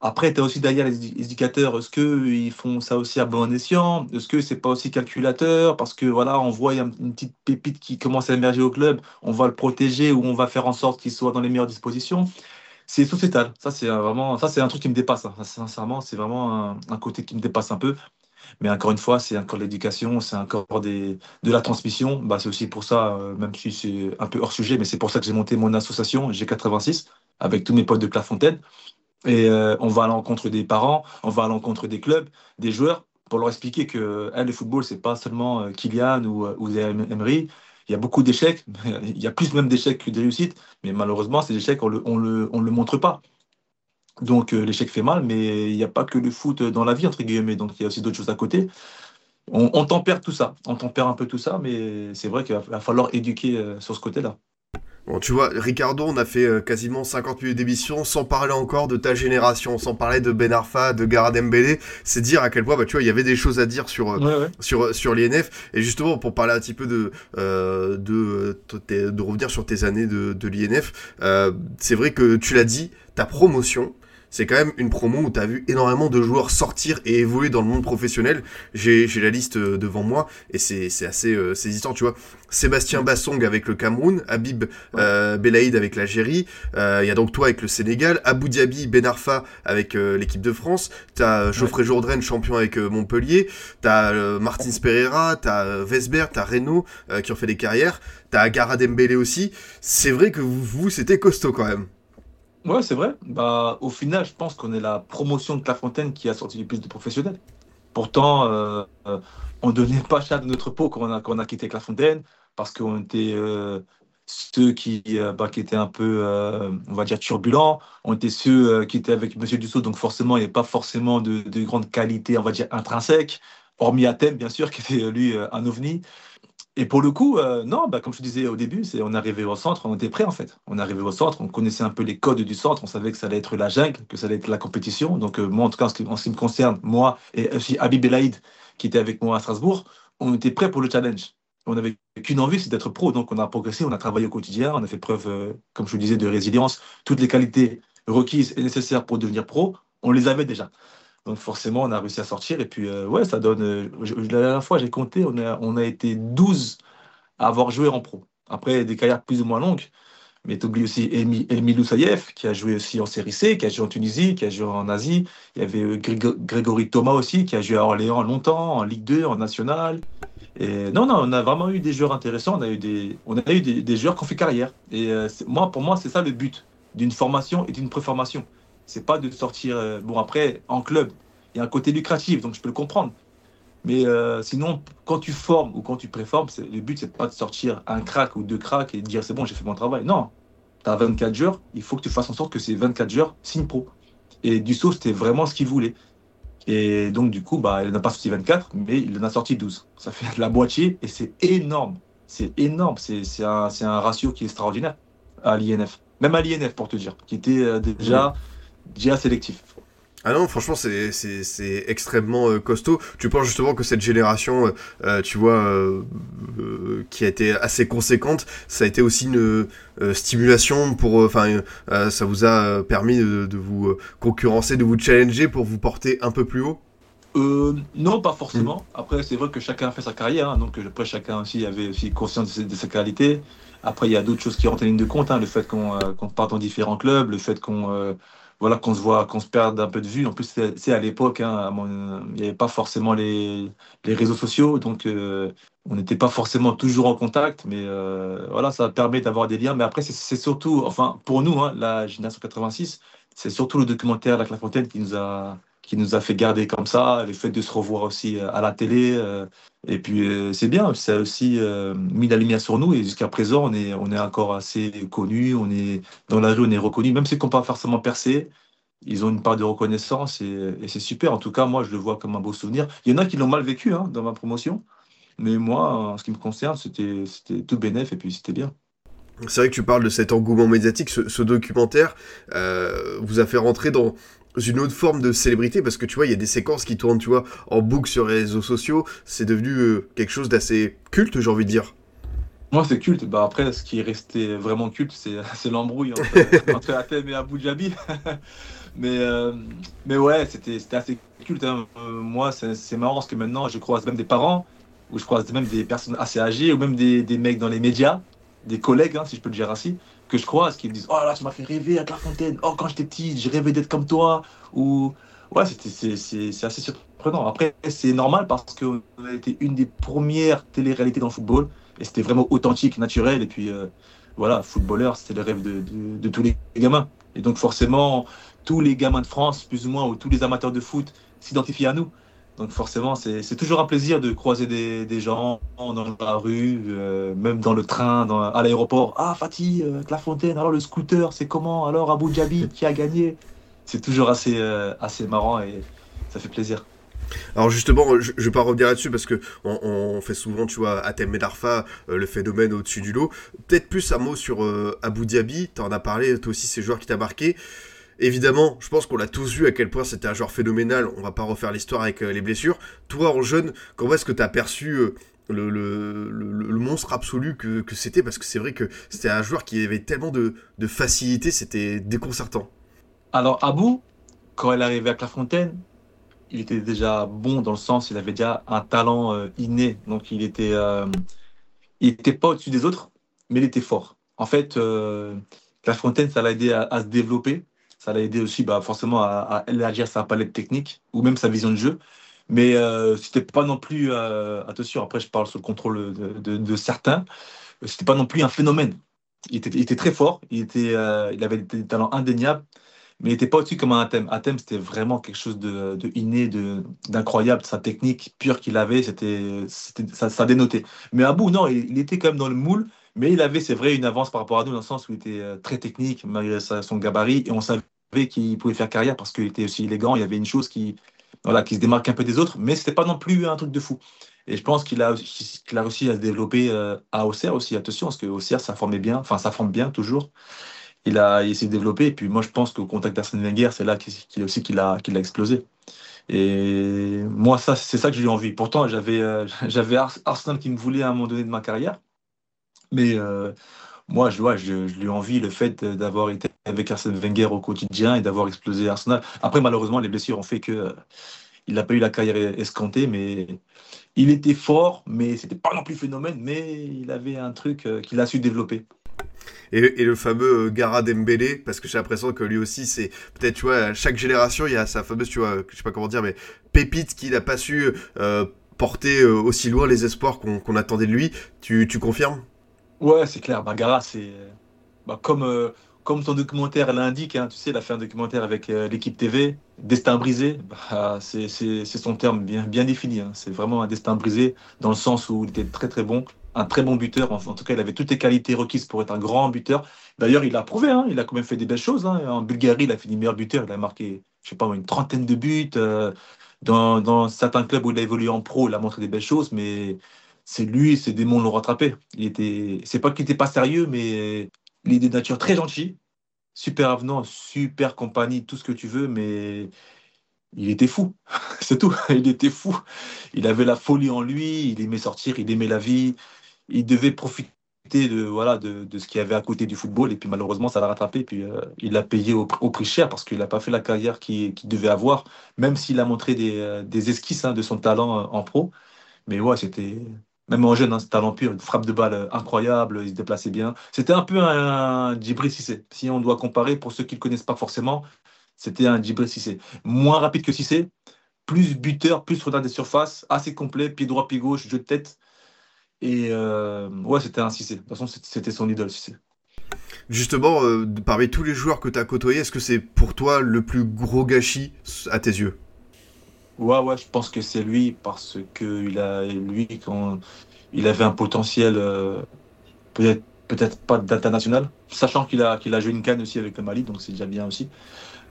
[0.01, 3.51] Après, tu as aussi derrière les édu- éducateurs, est-ce qu'ils font ça aussi à bon
[3.53, 4.07] escient?
[4.13, 5.77] Est-ce que c'est pas aussi calculateur?
[5.77, 8.71] Parce que voilà, on voit y a une petite pépite qui commence à émerger au
[8.71, 11.49] club, on va le protéger ou on va faire en sorte qu'il soit dans les
[11.49, 12.27] meilleures dispositions.
[12.87, 13.55] C'est sociétal.
[13.61, 15.25] Ça, c'est vraiment, ça, c'est un truc qui me dépasse.
[15.27, 15.35] hein.
[15.45, 17.97] Sincèrement, c'est vraiment un, côté qui me dépasse un peu.
[18.61, 22.23] Mais encore une fois, c'est encore l'éducation, c'est encore des, de la transmission.
[22.23, 24.99] Bah, c'est aussi pour ça, euh, même si c'est un peu hors sujet, mais c'est
[24.99, 27.07] pour ça que j'ai monté mon association G86
[27.41, 28.61] avec tous mes potes de Clairefontaine.
[29.25, 32.71] Et euh, on va à l'encontre des parents, on va à l'encontre des clubs, des
[32.71, 36.55] joueurs, pour leur expliquer que eh, le football, c'est pas seulement euh, Kylian ou, euh,
[36.59, 37.49] ou Emery.
[37.89, 38.65] Il y a beaucoup d'échecs,
[39.03, 42.17] il y a plus même d'échecs que de réussites, mais malheureusement, ces échecs, on on
[42.19, 43.23] le, on le montre pas.
[44.23, 46.95] Donc euh, l'échec fait mal, mais il n'y a pas que le foot dans la
[46.95, 48.69] vie, entre guillemets, donc il y a aussi d'autres choses à côté.
[49.53, 52.81] On, tempère tout ça, on tempère un peu tout ça, mais c'est vrai qu'il va,
[52.81, 54.39] falloir éduquer euh, sur ce côté-là.
[55.07, 58.89] Bon, tu vois, Ricardo, on a fait euh, quasiment 50 minutes d'émission sans parler encore
[58.89, 61.79] de ta génération, sans parler de Ben Arfa, de Garad Mbele.
[62.03, 63.89] C'est dire à quel point, bah, tu vois, il y avait des choses à dire
[63.89, 64.51] sur, euh, Ouais, ouais.
[64.59, 65.71] sur, sur l'INF.
[65.75, 69.65] Et justement, pour parler un petit peu de, euh, de, de, tes- de revenir sur
[69.65, 70.93] tes années de, de l'INF,
[71.23, 73.95] euh, c'est vrai que tu l'as dit, ta promotion,
[74.37, 77.49] c'est quand même une promo où tu as vu énormément de joueurs sortir et évoluer
[77.49, 78.43] dans le monde professionnel.
[78.75, 82.15] J'ai la liste euh, devant moi et c'est assez euh, saisissant, tu vois.
[82.51, 84.67] Sébastien Bassong avec le Cameroun, Habib
[84.99, 89.07] euh, Belaïd avec l'Algérie, il y a donc toi avec le Sénégal, Abu Dhabi Ben
[89.07, 93.49] Arfa avec l'équipe de France, t'as Geoffrey Jourdain champion avec Montpellier,
[93.81, 96.85] t'as Martins Pereira, t'as Vesbert, t'as Renault
[97.25, 99.51] qui ont fait des carrières, t'as Gara Dembélé aussi.
[99.81, 101.87] C'est vrai que vous, vous c'était costaud quand même.
[102.67, 103.15] Ouais, c'est vrai.
[103.23, 106.67] Bah, au final, je pense qu'on est la promotion de Clairefontaine qui a sorti le
[106.67, 107.41] plus de professionnels.
[107.93, 109.21] Pourtant, euh, euh,
[109.63, 112.25] on ne donnait pas chat de notre peau quand on a, a quitté Clairefontaine
[112.57, 113.81] parce qu'on était euh,
[114.27, 115.03] ceux qui,
[115.37, 116.25] bah, étaient un peu,
[116.89, 117.81] on va dire, turbulents.
[118.05, 121.21] On était ceux qui étaient avec Monsieur Dussault, donc forcément, il n'y avait pas forcément
[121.21, 123.41] de, de grande qualité, on va dire, intrinsèque.
[123.79, 126.03] Hormis Athènes, bien sûr, qui était lui un ovni.
[126.79, 129.45] Et pour le coup, euh, non, bah, comme je disais au début, c'est on arrivé
[129.45, 130.59] au centre, on était prêt en fait.
[130.67, 133.19] On arrivé au centre, on connaissait un peu les codes du centre, on savait que
[133.19, 135.17] ça allait être la jungle, que ça allait être la compétition.
[135.17, 138.03] Donc euh, moi, en tout cas, en ce, qui, me concerne, moi et aussi Habib
[138.03, 138.37] Belaïd,
[138.77, 139.85] qui était avec moi à Strasbourg,
[140.21, 141.35] on était prêt pour le challenge.
[141.67, 143.11] On n'avait qu'une envie, c'est d'être pro.
[143.11, 145.89] Donc on a progressé, on a travaillé au quotidien, on a fait preuve, euh, comme
[145.89, 146.83] je disais, de résilience.
[147.07, 150.71] Toutes les qualités requises et nécessaires pour devenir pro, on les avait déjà.
[151.27, 152.61] Donc forcément, on a réussi à sortir.
[152.61, 153.91] Et puis, ouais, ça donne...
[154.01, 156.79] la dernière fois, j'ai compté, on a, on a été 12
[157.39, 158.25] à avoir joué en pro.
[158.49, 159.83] Après, des carrières plus ou moins longues.
[160.47, 163.69] Mais tu oublies aussi Emile Loussaïev, qui a joué aussi en série C, qui a
[163.69, 165.27] joué en Tunisie, qui a joué en Asie.
[165.57, 169.03] Il y avait euh, Grégory Thomas aussi, qui a joué à Orléans longtemps, en Ligue
[169.03, 170.01] 2, en National.
[170.59, 172.59] Et non, non, on a vraiment eu des joueurs intéressants.
[172.59, 174.73] On a eu des, on a eu des, joueurs qui ont fait carrière.
[174.93, 176.65] Et euh, moi, pour moi, c'est ça le but
[176.95, 178.47] d'une formation et d'une préformation.
[178.87, 179.77] C'est pas de sortir.
[179.77, 181.13] Euh, bon, après, en club,
[181.55, 183.13] il y a un côté lucratif, donc je peux le comprendre.
[183.85, 187.33] Mais euh, sinon, quand tu formes ou quand tu préformes, le but, c'est pas de
[187.33, 190.05] sortir un crack ou deux cracks et de dire c'est bon, j'ai fait mon travail.
[190.05, 190.31] Non,
[190.83, 193.37] tu as 24 joueurs, il faut que tu fasses en sorte que ces 24 joueurs
[193.43, 193.89] signent pro.
[194.43, 195.95] Et Dussault, c'était vraiment ce qu'il voulait.
[196.67, 199.57] Et donc, du coup, bah, il n'a pas sorti 24, mais il en a sorti
[199.57, 199.87] 12.
[199.97, 201.99] Ça fait la moitié et c'est énorme.
[202.27, 202.97] C'est énorme.
[202.99, 204.97] C'est un, un, ratio qui est extraordinaire
[205.45, 206.01] à l'INF.
[206.21, 208.35] Même à l'INF, pour te dire, qui était euh, déjà,
[208.95, 209.63] déjà sélectif.
[210.29, 212.99] Ah non, franchement, c'est extrêmement euh, costaud.
[213.17, 214.71] Tu penses justement que cette génération, euh,
[215.05, 215.65] euh, tu vois,
[217.11, 219.69] qui a été assez conséquente, ça a été aussi une
[220.15, 221.61] stimulation pour, enfin,
[222.11, 226.45] ça vous a permis de, vous concurrencer, de vous challenger pour vous porter un peu
[226.45, 226.81] plus haut?
[227.95, 228.79] Non, pas forcément.
[228.79, 228.99] Mm.
[229.01, 231.91] Après, c'est vrai que chacun a fait sa carrière, hein, donc après chacun aussi avait
[231.91, 233.43] aussi conscience de, ses, qualités.
[233.85, 235.69] Après, il y a d'autres choses qui rentrent en ligne de compte, hein, le fait
[235.69, 236.01] qu'on
[236.35, 238.17] parte dans différents clubs, le fait qu'on
[238.61, 240.27] voilà, qu'on se voit, qu'on se perde un peu de vue.
[240.27, 240.45] En plus,
[240.77, 241.71] c'est à l'époque, hein,
[242.31, 243.71] il n'y avait pas forcément les,
[244.05, 245.53] les réseaux sociaux, donc euh,
[245.89, 249.75] on n'était pas forcément toujours en contact, mais euh, voilà, ça permet d'avoir des liens.
[249.75, 253.01] Mais après, c'est surtout, enfin, pour nous, hein, la génération 86,
[253.35, 256.87] c'est surtout le documentaire La Clairefontaine qui nous a qui nous a fait garder comme
[256.87, 259.19] ça, le fait de se revoir aussi euh, à la télé.
[259.87, 261.61] et puis c'est bien, ça a aussi
[261.95, 262.95] mis la lumière sur nous.
[262.95, 266.67] Et jusqu'à présent, on est, on est encore assez connus, on est dans la rue,
[266.67, 268.49] on est reconnu, même qui n'ont pas forcément percé.
[269.05, 271.33] Ils ont une part de reconnaissance et, c'est super.
[271.33, 272.89] En tout cas, moi, je le vois comme un beau souvenir.
[273.05, 274.83] Il y en a qui l'ont mal vécu hein, dans ma promotion.
[275.39, 277.25] Mais moi, en ce qui me concerne, c'était
[277.67, 278.73] tout bénéf et puis c'était bien.
[279.49, 281.11] C'est vrai que tu parles de cet engouement médiatique.
[281.11, 282.17] Ce, documentaire
[282.55, 284.15] euh, vous a fait rentrer dans
[284.57, 286.97] une autre forme de célébrité parce que tu vois, il y a des séquences qui
[286.97, 289.05] tournent, tu vois, en boucle sur les réseaux sociaux.
[289.25, 291.95] C'est devenu euh, quelque chose d'assez culte, j'ai envie de dire.
[292.73, 293.25] Moi, c'est culte.
[293.25, 297.59] Bah, après, ce qui est resté vraiment culte, c'est l'embrouille entre, entre Athènes et Abu
[297.59, 297.93] Dhabi.
[298.97, 299.53] mais, euh,
[300.07, 301.65] mais ouais, c'était assez culte.
[301.65, 301.87] Hein.
[301.99, 304.67] Euh, moi, c'est marrant parce que maintenant, je croise même des parents,
[305.11, 307.81] ou je croise même des personnes assez âgées, ou même des, des mecs dans les
[307.81, 308.21] médias,
[308.67, 309.97] des collègues, hein, si je peux le dire ainsi,
[310.29, 312.59] que je croise, qui me disent Oh là, tu m'as fait rêver à Clairefontaine.
[312.63, 314.43] Oh, quand j'étais petit, j'ai rêvé d'être comme toi.
[314.73, 315.15] Ou
[315.55, 317.47] ouais, c'est assez surprenant.
[317.47, 321.69] Après, c'est normal parce qu'on a été une des premières télé-réalités dans le football.
[322.01, 323.43] Et c'était vraiment authentique, naturel.
[323.43, 323.87] Et puis, euh,
[324.37, 327.09] voilà, footballeur, c'était le rêve de, de, tous les gamins.
[327.35, 328.27] Et donc, forcément,
[328.65, 331.87] tous les gamins de France, plus ou moins, ou tous les amateurs de foot s'identifient
[331.87, 332.11] à nous.
[332.59, 337.35] Donc, forcément, c'est toujours un plaisir de croiser des, des gens dans la rue, euh,
[337.35, 339.15] même dans le train, dans, à l'aéroport.
[339.19, 341.87] Ah, Fatih, euh, Clairefontaine, alors le scooter, c'est comment?
[341.87, 343.37] Alors, Abu Dhabi, qui a gagné?
[343.85, 344.61] C'est toujours assez,
[345.01, 345.83] assez marrant et
[346.29, 346.85] ça fait plaisir.
[347.55, 351.01] Alors justement, je, je vais pas revenir là-dessus parce que on, fait souvent, tu vois,
[351.05, 353.31] Atem Medarfa, euh, le phénomène au-dessus du lot.
[353.67, 355.71] Peut-être plus un mot sur euh, Abu Dhabi.
[355.79, 357.57] en as parlé, toi aussi, ces joueurs qui t'a marqué.
[358.19, 361.07] Évidemment, je pense qu'on l'a tous vu à quel point c'était un joueur phénoménal.
[361.17, 362.79] On va pas refaire l'histoire avec euh, les blessures.
[363.09, 365.13] Toi, en jeune, comment est-ce que tu as perçu
[365.49, 368.23] le, le, monstre absolu que, c'était?
[368.23, 370.55] Parce que c'est vrai que c'était un joueur qui avait tellement de,
[370.87, 372.71] facilité, c'était déconcertant.
[373.33, 373.99] Alors, Abu,
[374.55, 375.79] quand elle arrivait à Clairefontaine,
[376.51, 379.99] il était déjà bon dans le sens, il avait déjà un talent euh, inné.
[380.07, 381.07] Donc il était, euh,
[382.01, 383.11] il pas au-dessus des autres,
[383.51, 384.17] mais il était fort.
[384.37, 385.35] En fait, euh,
[385.83, 387.65] Clairefontaine, ça l'a aidé à se développer.
[388.07, 391.71] Ça l'a aidé aussi bah, forcément à, élargir sa palette technique ou même sa vision
[391.71, 391.99] de jeu.
[392.49, 396.29] Mais euh, c'était pas non plus, euh, attention, après je parle sous le contrôle de,
[396.39, 397.25] de, de certains,
[397.85, 398.95] c'était pas non plus un phénomène.
[399.51, 402.65] Il était, très fort, il, était, euh, il avait des talents indéniables,
[403.21, 404.29] mais il n'était pas au-dessus comme un thème.
[404.31, 406.49] Un thème, c'était vraiment quelque chose de, de inné,
[407.09, 407.65] d'incroyable.
[407.65, 410.85] Sa technique pure qu'il avait, c'était, ça, ça dénotait.
[411.13, 413.61] Mais à bout, non, il, il était quand même dans le moule, mais il avait,
[413.61, 415.57] c'est vrai, une avance par rapport à nous, dans le sens où il était euh,
[415.57, 417.83] très technique, malgré son gabarit, et on savait
[418.13, 420.17] qu'il pouvait faire carrière parce qu'il était aussi élégant.
[420.17, 420.97] Il y avait une chose qui,
[421.45, 423.71] voilà, qui se démarque un peu des autres, mais c'était pas non plus un truc
[423.71, 423.99] de fou.
[424.47, 427.77] Et je pense qu'il a, qu'il a réussi à se développer euh, à Auxerre aussi,
[427.77, 430.31] attention, parce que Auxerre, ça formait bien, enfin, ça forme bien toujours.
[431.07, 433.85] Il a il s'est développé, et puis moi, je pense qu'au contact d'Arsène Wenger, c'est
[433.85, 435.67] là qu'il aussi qu'il a, qu'il a explosé.
[436.29, 438.53] Et moi, c'est ça que j'ai eu envie.
[438.53, 439.47] Pourtant, j'avais euh,
[440.25, 442.01] Arsenal qui me voulait à un moment donné de ma carrière,
[442.93, 443.53] mais euh,
[444.09, 448.15] moi, je, ouais, je, lui envie le fait d'avoir été avec Arsène Wenger au quotidien
[448.15, 449.21] et d'avoir explosé Arsenal.
[449.43, 450.93] Après, malheureusement, les blessures ont fait que euh,
[451.67, 453.49] il n'a pas eu la carrière escomptée, mais
[454.15, 458.01] il était fort, mais c'était pas non plus phénomène, mais il avait un truc euh,
[458.01, 458.87] qu'il a su développer.
[459.73, 463.57] Et, le fameux euh, Gara Dembélé, parce que j'ai l'impression que lui aussi, c'est peut-être,
[463.57, 465.91] tu vois, à chaque génération, il y a sa fameuse, tu vois, je sais pas
[465.91, 466.37] comment dire, mais
[466.73, 467.93] pépite qu'il n'a pas su
[468.79, 471.33] porter aussi loin les espoirs qu'on qu'on attendait de lui.
[471.61, 472.43] Tu, tu confirmes?
[473.01, 473.63] Ouais, c'est clair.
[473.63, 474.33] Bagara, c'est
[475.05, 475.73] bah, comme, euh,
[476.03, 479.17] comme ton documentaire l'indique, hein, tu sais, il a fait un documentaire avec euh, l'équipe
[479.19, 481.49] TV, Destin brisé, bah, c'est
[481.85, 483.21] son terme bien, bien défini.
[483.21, 483.33] hein.
[483.35, 486.25] C'est vraiment un destin brisé dans le sens où il était très très bon,
[486.55, 487.33] un très bon buteur.
[487.33, 489.87] En, tout cas, il avait toutes les qualités requises pour être un grand buteur.
[490.19, 492.07] D'ailleurs, il a prouvé, hein, il a quand même fait des belles choses.
[492.07, 495.27] En Bulgarie, il a fini meilleur buteur, il a marqué, je sais pas, une trentaine
[495.27, 495.71] de buts.
[495.77, 496.13] euh,
[496.63, 499.21] dans, dans certains clubs où il a évolué en pro, il a montré des belles
[499.21, 499.99] choses, mais
[500.47, 501.97] c'est lui, ses démons l'ont rattrapé.
[502.17, 504.51] Il était, c'est pas qu'il était pas sérieux, mais
[504.85, 505.99] il est de nature très gentil,
[506.55, 509.71] super avenant, super compagnie, tout ce que tu veux, mais
[510.57, 511.15] il était fou.
[511.61, 511.95] C'est tout.
[512.11, 512.79] Il était fou.
[513.35, 516.17] Il avait la folie en lui, il aimait sortir, il aimait la vie,
[516.69, 517.51] il devait profiter
[517.91, 520.69] de, voilà, de, de ce qu'il y avait à côté du football, et puis malheureusement,
[520.69, 523.61] ça l'a rattrapé, puis euh, il l'a payé au, prix cher parce qu'il n'a pas
[523.61, 525.25] fait la carrière qu'il qu'il devait avoir,
[525.59, 528.71] même s'il a montré des, euh, des esquisses hein, de son talent euh, en pro.
[529.29, 529.99] Mais ouais, c'était.
[530.49, 533.15] Même en jeune, hein, ce talent pur, une frappe de balle euh, incroyable, il se
[533.15, 533.75] déplaçait bien.
[533.93, 535.85] C'était un peu un, un Djibril Cissé.
[535.93, 538.05] Si on doit comparer, pour ceux qui ne le connaissent pas forcément,
[538.57, 539.59] c'était un Djibril Cissé.
[539.85, 540.89] Moins rapide que Cissé,
[541.47, 545.19] plus buteur, plus retard des surfaces, assez complet, pied droit, pied gauche, jeu de tête.
[546.01, 547.77] Et euh, ouais, c'était un Cissé.
[547.77, 549.17] De toute façon, c'était c'était son idole, Cissé.
[550.09, 553.41] Justement, euh, parmi tous les joueurs que tu as côtoyés, est-ce que c'est pour toi
[553.41, 554.73] le plus gros gâchis
[555.11, 555.59] à tes yeux?
[556.59, 560.21] Ouais, ouais, je pense que c'est lui parce que il a, lui, quand
[560.73, 562.25] il avait un potentiel euh,
[562.95, 566.65] peut-être peut-être pas d'international, sachant qu'il a, qu'il a joué une canne aussi avec le
[566.65, 567.71] Mali, donc c'est déjà bien aussi.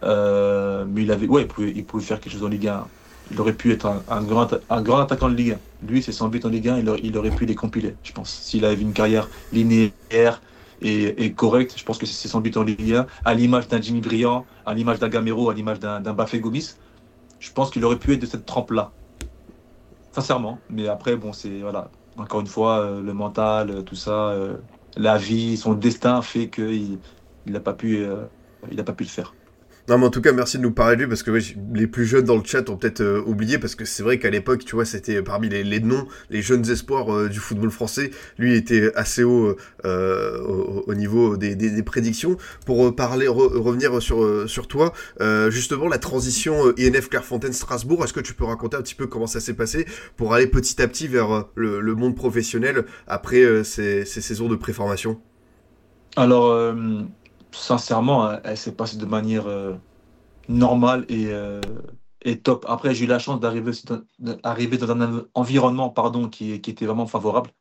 [0.04, 2.92] Euh, mais il avait, ouais, il pouvait, il pouvait faire quelque chose en Ligue 1.
[3.32, 5.64] Il aurait pu être un, grand, un grand attaquant de Ligue 1.
[5.82, 8.14] Lui, c'est son but en Ligue 1, il aurait, il aurait pu les compiler, je
[8.14, 8.32] pense.
[8.32, 10.44] S'il avait une carrière linéaire
[10.82, 13.82] et, et correcte, je pense que c'est son but en Ligue 1, à l'image d'un
[13.82, 16.78] Jimmy Briand, à l'image d'un Gamero, à l'image d'un Bafé Gomis.
[17.46, 18.92] Je pense qu'il aurait pu être de cette trempe-là.
[20.12, 20.60] Sincèrement.
[20.70, 21.92] Mais après, bon, c'est, voilà.
[22.18, 24.58] Encore une fois, euh, le mental, euh, tout ça, euh,
[24.98, 27.00] la vie, son destin fait qu'il
[27.46, 28.04] n'a pas pu,
[28.72, 29.36] il pas pu le faire.
[29.88, 32.08] Non, mais en tout cas, merci de nous parler de lui parce que les plus
[32.08, 34.74] jeunes dans le chat ont peut-être euh, oublié parce que c'est vrai qu'à l'époque, tu
[34.74, 38.10] vois, c'était parmi les, les noms, les jeunes espoirs euh, du football français.
[38.40, 39.56] Lui était assez haut
[39.86, 42.36] euh, au, au niveau des, des, prédictions.
[42.66, 44.92] Pour parler, re- revenir sur, sur toi,
[45.50, 49.40] justement, la transition INF Clairefontaine-Strasbourg, est-ce que tu peux raconter un petit peu comment ça
[49.40, 49.86] s'est passé
[50.18, 54.56] pour aller petit à petit vers le, le monde professionnel après ces, ces saisons de
[54.56, 55.22] préformation?
[56.16, 56.74] Alors,
[57.56, 59.76] sincèrement, elle, elle s'est passée de manière euh,
[60.48, 61.62] normale et, euh,
[62.22, 62.66] et top.
[62.68, 63.72] Après, j'ai eu la chance d'arriver
[64.78, 67.52] dans, un environnement pardon, qui, était vraiment favorable.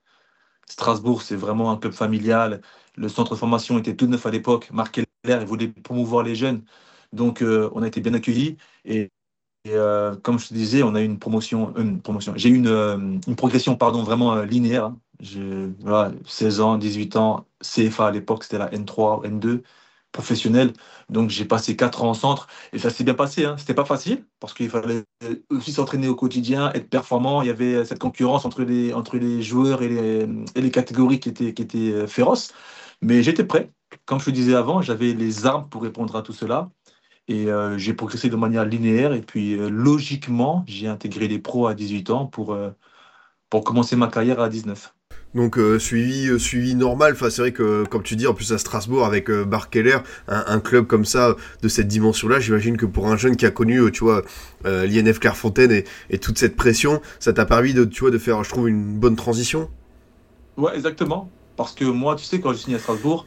[0.69, 2.63] Strasbourg, c'est vraiment un club familial.
[2.97, 4.71] Le centre de formation était tout neuf à l'époque.
[4.73, 6.65] Marc Keller, il voulait promouvoir les jeunes.
[7.13, 8.57] Donc, euh, on a été bien accueillis.
[8.85, 9.11] Et,
[10.23, 11.75] comme je te disais, on a eu une promotion.
[11.77, 12.35] Une promotion.
[12.37, 14.87] J'ai eu une, progression pardon, vraiment linéaire.
[14.87, 14.99] hein.
[15.81, 19.63] Voilà, 16 ans, 18 ans, CFA à l'époque, c'était la N3, N2,
[20.15, 20.73] professionnelle.
[21.11, 22.47] Donc, j'ai passé 4 ans en centre.
[22.73, 23.45] Et ça s'est bien passé.
[23.45, 23.57] Hein.
[23.59, 25.05] C'était pas facile parce qu'il fallait
[25.51, 27.43] aussi s'entraîner au quotidien, être performant.
[27.43, 31.21] Il y avait cette concurrence entre les, entre les joueurs et les, et les catégories
[31.21, 32.53] qui étaient, qui étaient euh, féroces.
[33.03, 33.71] Mais j'étais prêt.
[34.07, 36.71] Comme je te disais avant, j'avais les armes pour répondre à tout cela.
[37.29, 39.13] Et euh, j'ai progressé de manière linéaire.
[39.15, 42.57] Et puis, euh, logiquement, j'ai intégré les pros à 18 ans pour,
[43.51, 44.95] pour commencer ma carrière à 19.
[45.35, 47.13] Donc euh, suivi euh, suivi normal.
[47.15, 50.45] Enfin c'est vrai que comme tu dis en plus à Strasbourg avec euh, Barkeller, un,
[50.47, 53.79] un club comme ça de cette dimension-là, j'imagine que pour un jeune qui a connu
[53.79, 54.23] euh, tu vois
[54.65, 58.43] euh, l'INF Clairefontaine et, toute cette pression, ça t'a permis de tu vois de faire
[58.45, 59.69] je trouve une bonne transition?
[60.57, 61.29] Ouais, exactement.
[61.57, 63.27] Parce que moi, tu sais, quand je signe à Strasbourg,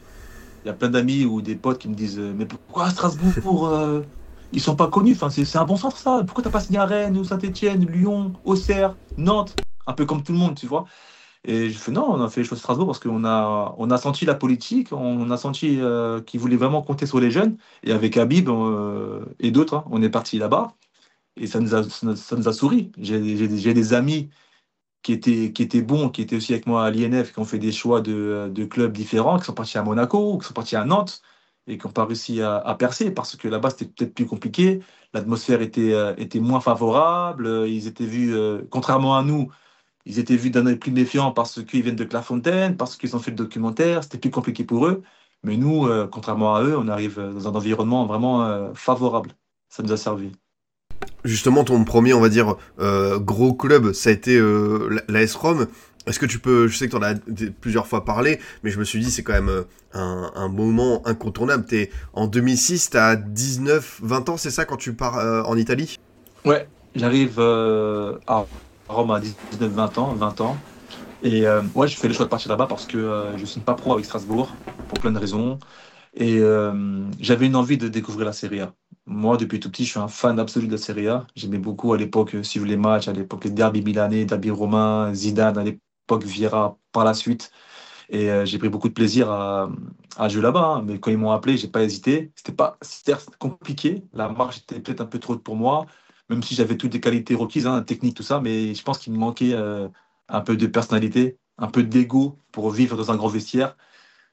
[0.64, 3.68] il y a plein d'amis ou des potes qui me disent euh, Mais pourquoi Strasbourg
[3.68, 4.02] euh,
[4.52, 5.12] Ils sont pas connus?
[5.12, 6.22] Enfin, c'est un bon centre, ça.
[6.26, 9.54] Pourquoi t'as pas signé à Rennes ou Saint-Etienne, Lyon, Auxerre, Nantes
[9.86, 10.86] Un peu comme tout le monde, tu vois.
[11.48, 13.90] Et je fais non, on a fait les choses à Strasbourg parce qu'on a, on
[13.90, 17.56] a senti la politique, on a senti euh, qu'ils voulaient vraiment compter sur les jeunes.
[17.82, 20.74] Et avec Habib euh, et d'autres, hein, on est parti là-bas
[21.36, 22.92] et ça nous a, ça nous a souri.
[22.98, 23.18] J'ai
[23.74, 24.30] des amis
[25.02, 27.58] qui étaient, qui étaient bons, qui étaient aussi avec moi à l'INF, qui ont fait
[27.58, 30.84] des choix de, de clubs différents, qui sont partis à Monaco, qui sont partis à
[30.84, 31.22] Nantes
[31.66, 34.80] et qui n'ont pas réussi à, percer parce que là-bas c'était peut-être plus compliqué,
[35.14, 39.50] l'atmosphère était, euh, était moins favorable, ils étaient vus, euh, contrairement à nous,
[40.08, 43.18] ils étaient vus d'un œil plus méfiant parce qu'ils viennent de Clairefontaine, parce qu'ils ont
[43.18, 45.02] fait le documentaire, c'était plus compliqué pour eux.
[45.44, 49.32] Mais nous, euh, contrairement à eux, on arrive dans un environnement vraiment euh, favorable.
[49.68, 50.32] Ça nous a servi.
[51.24, 55.66] Justement ton premier on va dire euh, gros club ça a été la- l'AS Rome.
[56.06, 57.14] Est-ce que tu peux, je sais que tu en as
[57.60, 61.66] plusieurs fois parlé, mais je me suis dit c'est quand même un, un moment incontournable.
[61.66, 65.98] T'es en 2006, t'as 19, 20 ans, c'est ça quand tu pars en Italie?
[66.46, 68.46] Ouais, j'arrive à
[68.88, 70.56] Rome à 19-20 ans, 20 ans.
[71.22, 73.46] Et euh, ouais, je fais le choix de partir là-bas parce que euh, je ne
[73.46, 74.54] signe pas pro avec Strasbourg,
[74.88, 75.58] pour plein de raisons.
[76.14, 78.74] Et euh, j'avais une envie de découvrir la Serie A.
[79.06, 81.26] Moi, depuis tout petit, je suis un fan absolu de la Serie A.
[81.36, 85.12] J'aimais beaucoup à l'époque euh, suivre les matchs, à l'époque les derby milanais, derby romain,
[85.14, 87.50] Zidane, à l'époque Vieira par la suite.
[88.10, 89.68] Et j'ai pris beaucoup de plaisir à,
[90.28, 90.76] jouer là-bas.
[90.78, 90.82] hein.
[90.86, 92.32] Mais quand ils m'ont appelé, j'ai pas hésité.
[92.36, 92.78] C'était pas
[93.38, 94.02] compliqué.
[94.14, 95.84] La marche était peut-être un peu trop pour moi,
[96.28, 98.40] même si j'avais toutes les qualités requises, hein, technique, tout ça.
[98.40, 99.88] Mais je pense qu'il me manquait euh,
[100.28, 103.76] un peu de personnalité, un peu d'ego pour vivre dans un grand vestiaire.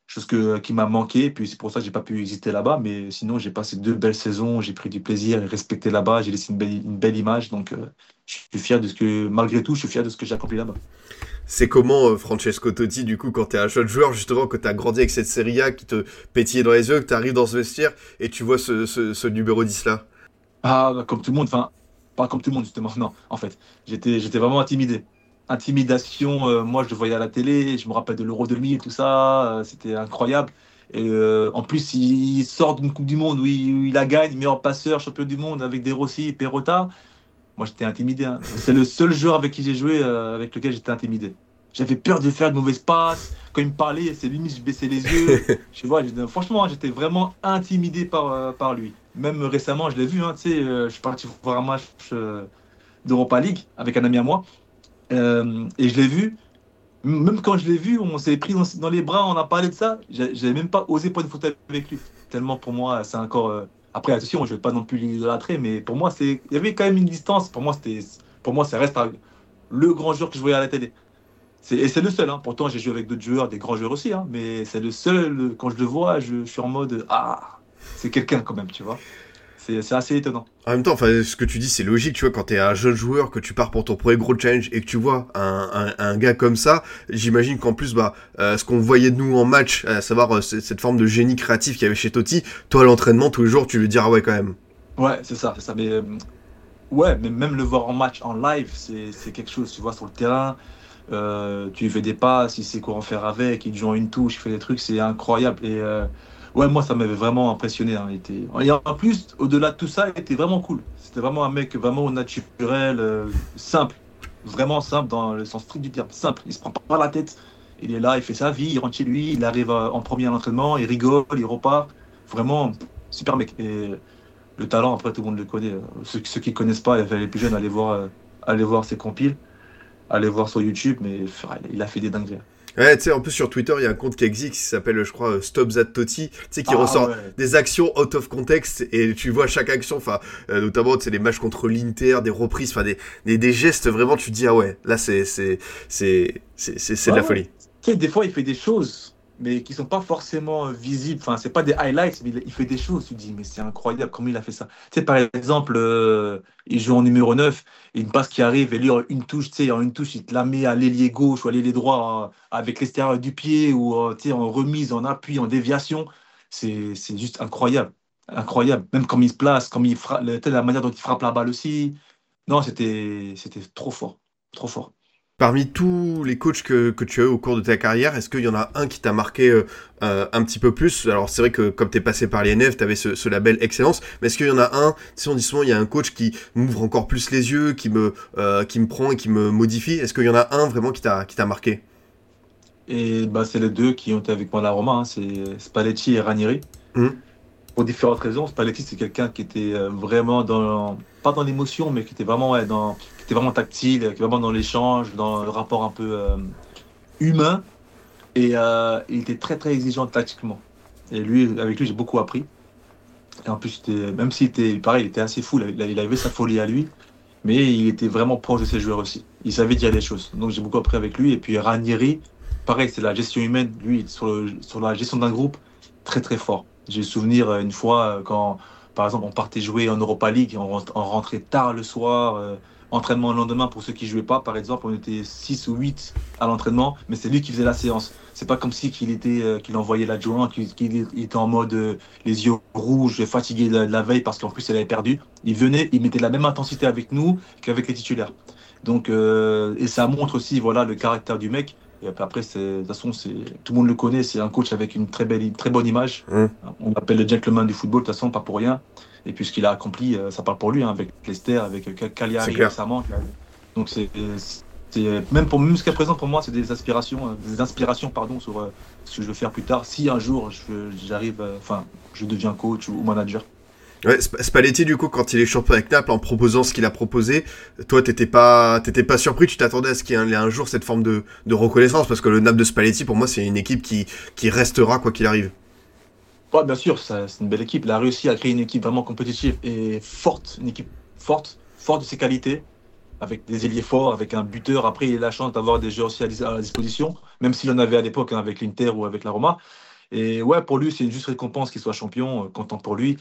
[0.07, 1.31] Chose que, qui m'a manqué.
[1.31, 2.79] Puis c'est pour ça que j'ai pas pu exister là-bas.
[2.81, 4.61] Mais sinon, j'ai passé deux belles saisons.
[4.61, 6.21] J'ai pris du plaisir et respecté là-bas.
[6.21, 7.49] J'ai laissé une belle, une belle image.
[7.49, 7.87] Donc, euh,
[8.27, 10.35] je suis fier de ce que, malgré tout, je suis fier de ce que j'ai
[10.35, 10.75] accompli là-bas.
[11.47, 14.73] C'est comment euh, Francesco Totti, du coup, quand t'es un jeune joueur, justement, que t'as
[14.73, 17.57] grandi avec cette Serie A qui te pétillait dans les yeux, que t'arrives dans ce
[17.57, 20.05] vestiaire et tu vois ce, ce, ce numéro 10 là
[20.63, 21.71] Ah, bah, comme tout le monde, enfin,
[22.15, 25.05] pas comme tout le monde, justement, non, en fait, j'étais, vraiment intimidé.
[25.47, 28.79] Intimidation, euh, moi je le voyais à la télé, je me rappelle de l'Euro 2000,
[28.79, 30.51] tout ça, euh, c'était incroyable.
[30.93, 34.35] Et euh, en plus, il sort d'une Coupe du Monde où il, il la gagne,
[34.35, 36.89] meilleur passeur, champion du monde avec des Rossi, Perrotta.
[37.57, 38.25] Moi j'étais intimidé.
[38.25, 38.39] hein.
[38.43, 41.37] C'est le seul joueur avec qui j'ai joué, avec lequel j'étais intimidé.
[41.75, 43.35] J'avais peur de faire de mauvaises passes.
[43.51, 45.59] Quand il me parlait, c'est limite, je baissais les yeux.
[45.73, 48.93] Je vois, franchement, j'étais vraiment intimidé par, euh, par lui.
[49.13, 51.83] Même récemment, je l'ai vu, hein, tu sais, euh, je suis parti voir un match
[52.13, 52.45] euh,
[53.05, 54.43] d'Europa League avec un ami à moi.
[55.11, 56.37] Euh, et je l'ai vu.
[57.03, 59.67] Même quand je l'ai vu, on s'est pris dans, dans les bras, on a parlé
[59.67, 59.99] de ça.
[60.09, 61.99] J'avais même pas osé prendre une photo avec lui.
[62.29, 63.65] Tellement pour moi, c'est encore.
[63.93, 66.41] Après, attention, je vais pas non plus l'idolâtrer, mais pour moi, c'est.
[66.49, 67.49] Il y avait quand même une distance.
[67.49, 67.99] Pour moi, c'était.
[68.43, 68.97] Pour moi, ça reste
[69.69, 70.93] le grand joueur que je voyais à la télé.
[71.67, 72.29] C'est- Et c'est le seul.
[72.29, 72.39] Hein.
[72.43, 74.13] Pourtant, j'ai joué avec d'autres joueurs, des grands joueurs aussi.
[74.13, 74.27] Hein.
[74.29, 75.55] Mais c'est le seul.
[75.57, 77.57] Quand je le vois, je, je suis en mode ah,
[77.95, 78.99] c'est quelqu'un quand même, tu vois.
[79.57, 80.45] C'est c'est assez étonnant.
[80.67, 82.75] En même temps, enfin, ce que tu dis, c'est logique, tu vois, quand t'es un
[82.75, 85.69] jeune joueur, que tu pars pour ton premier gros challenge et que tu vois un,
[85.97, 89.35] un, un gars comme ça, j'imagine qu'en plus, bah, euh, ce qu'on voyait de nous
[89.35, 92.43] en match, à savoir euh, cette forme de génie créatif qu'il y avait chez Totti,
[92.69, 94.53] toi, à l'entraînement, tous les jours, tu veux dire, ah ouais, quand même.
[94.99, 95.73] Ouais, c'est ça, c'est ça.
[95.75, 96.03] Mais euh,
[96.91, 99.71] ouais, mais même le voir en match, en live, c'est c'est quelque chose.
[99.71, 100.57] Tu vois, sur le terrain,
[101.11, 104.09] euh, tu fais des passes, il sait quoi en faire avec, il joue en une
[104.09, 105.65] touche, il fait des trucs, c'est incroyable.
[105.65, 106.05] Et euh,
[106.55, 107.95] ouais, moi, ça m'avait vraiment impressionné.
[107.95, 108.09] hein.
[108.61, 110.81] Et en plus, au-delà de tout ça, il était vraiment cool.
[110.97, 113.95] C'était vraiment un mec vraiment naturel, euh, simple,
[114.43, 116.07] vraiment simple dans le sens strict du terme.
[116.11, 117.37] Simple, il se prend pas la tête.
[117.81, 120.01] Il est là, il fait sa vie, il rentre chez lui, il arrive euh, en
[120.01, 121.89] premier à l'entraînement, il rigole, il repart.
[122.27, 122.71] Vraiment,
[123.09, 123.53] super mec.
[123.59, 123.91] Et
[124.57, 125.75] le talent, après, tout le monde le connaît.
[126.03, 128.09] Ceux, qui ne connaissent pas, les plus jeunes, allez voir,
[128.41, 129.37] allez voir ses compiles,
[130.09, 131.21] allez voir sur YouTube, mais
[131.71, 132.39] il a fait des dingueries.
[132.77, 134.59] Ouais, tu sais, en plus, sur Twitter, il y a un compte qui existe qui
[134.59, 137.15] s'appelle, je crois, euh, Stop That Totti, tu sais, qui Ah, ressort ouais.
[137.37, 141.09] des actions out of context et tu vois chaque action, enfin, euh, notamment, tu sais,
[141.09, 144.45] les matchs contre l'Inter, des reprises, enfin, des, des, des gestes, vraiment, tu te dis,
[144.45, 147.49] ah ouais, là, c'est, c'est, c'est, c'est, c'est, de la folie.
[147.81, 151.19] Tu sais, des fois, il fait des choses, mais qui sont pas forcément euh, visibles.
[151.21, 153.05] Enfin, c'est pas des highlights, mais il- fait des choses.
[153.07, 154.67] Tu te dis, mais c'est incroyable, comment il a fait ça.
[154.91, 157.63] Tu sais, par exemple, euh, il joue en numéro 9,
[157.93, 160.15] et une passe qui arrive, et lui, en une touche, tu sais, en une touche,
[160.15, 163.33] il te la met à l'ailier gauche ou à l'ailier droit, euh, avec l'extérieur du
[163.33, 166.05] pied, ou tu sais, en remise, en appui, en déviation.
[166.49, 167.93] C'est juste incroyable.
[168.27, 168.87] incroyable.
[168.93, 171.49] Même comme il se place, comme il frappe, la manière dont il frappe la balle
[171.49, 171.95] aussi.
[172.47, 173.35] Non, c'était
[173.73, 174.19] trop fort,
[174.51, 174.93] trop fort.
[175.37, 178.29] Parmi tous les coachs que, que, tu as eu au cours de ta carrière, est-ce
[178.29, 179.67] qu'il y en a un qui t'a marqué euh,
[180.01, 181.07] euh, un petit peu plus?
[181.07, 183.57] Alors c'est vrai que comme tu es passé par l'INF, tu avais ce, ce, label
[183.59, 185.77] excellence, mais est-ce qu'il y en a un, si on dit souvent il y a
[185.77, 189.17] un coach qui m'ouvre encore plus les yeux, qui me, euh, qui me prend et
[189.17, 191.81] qui me modifie, est-ce qu'il y en a un vraiment qui t'a marqué?
[192.87, 195.59] Et bah, c'est les deux qui ont été avec moi à la Roma, hein, c'est
[195.59, 196.61] Spalletti et Ranieri.
[196.93, 197.09] Mmh.
[197.75, 202.13] Pour différentes raisons, Spalletti c'est quelqu'un qui était vraiment dans, pas dans l'émotion, mais qui
[202.13, 202.95] était vraiment ouais, dans
[203.25, 206.37] c'était vraiment tactile, vraiment dans l'échange, dans le rapport un peu euh,
[207.19, 207.63] humain.
[208.35, 210.59] Et euh, il était très très exigeant tactiquement.
[211.11, 212.45] Et lui, avec lui, j'ai beaucoup appris.
[213.43, 216.59] Et en plus, même s'il était pareil, il était assez fou, il avait sa folie
[216.59, 216.87] à lui,
[217.43, 219.25] mais il était vraiment proche de ses joueurs aussi.
[219.43, 220.29] Il savait dire les choses.
[220.35, 221.33] Donc j'ai beaucoup appris avec lui.
[221.33, 222.21] Et puis Ranieri,
[222.67, 223.73] pareil, c'est la gestion humaine.
[223.83, 225.57] Lui, sur, sur la gestion d'un groupe,
[226.03, 226.65] très très fort.
[226.89, 228.59] J'ai souvenir euh, une fois quand,
[228.93, 230.67] par exemple, on partait jouer en Europa League, on,
[231.01, 232.57] rentrait tard le soir
[232.91, 236.13] entraînement le lendemain pour ceux qui jouaient pas, par exemple, on était 6 ou 8
[236.39, 238.13] à l'entraînement, mais c'est lui qui faisait la séance.
[238.33, 241.95] C'est pas comme si qu'il était euh, qu'il envoyait l'adjoint, qu'il était en mode euh,
[242.25, 245.19] les yeux rouges, fatigué de la, veille parce qu'en plus elle avait perdu.
[245.43, 248.33] Il venait, il mettait la même intensité avec nous qu'avec les titulaires.
[248.83, 251.75] Donc euh, et ça montre aussi voilà le caractère du mec.
[252.03, 253.11] Et après, de toute façon,
[253.63, 256.25] tout le monde le connaît, c'est un coach avec une très belle, très bonne image.
[256.29, 256.45] Mmh.
[256.81, 258.81] On l'appelle le gentleman du football, de toute façon, pas pour rien.
[259.25, 261.87] Et puis ce qu'il a accompli, euh, ça parle pour lui, hein, avec Leicester, avec
[261.87, 263.03] euh, Cagliari récemment.
[263.75, 264.09] Donc c'est
[265.31, 268.71] même pour jusqu'à présent pour moi c'est des aspirations, euh, des inspirations pardon sur
[269.03, 269.85] ce que je veux faire plus tard.
[269.85, 270.51] Si un jour
[271.05, 273.43] j'arrive, enfin je deviens coach ou manager.
[274.03, 276.91] Ouais, Spalletti, du coup, quand il est champion avec Naples, en proposant ce qu'il a
[276.91, 277.43] proposé,
[277.87, 280.67] toi, t'étais pas, t'étais pas surpris, tu t'attendais à ce qu'il y ait un, jour
[280.67, 283.57] cette forme de, de reconnaissance, parce que le Naples de Spalletti, pour moi, c'est une
[283.57, 284.05] équipe qui,
[284.35, 285.49] qui restera quoi qu'il arrive
[286.53, 287.85] bien sûr, c'est une belle équipe.
[287.85, 292.01] Il a réussi à créer une équipe vraiment compétitive et forte, une équipe forte, forte
[292.01, 292.63] de ses qualités,
[293.19, 294.85] avec des ailiers forts, avec un buteur.
[294.85, 296.27] Après, il a la chance d'avoir des joueurs aussi à,
[296.59, 299.57] disposition, même s'il en avait à l'époque hein, avec l'Inter ou avec la Roma.
[300.11, 303.17] Et ouais, pour lui, c'est une juste récompense qu'il soit champion, euh, content pour lui.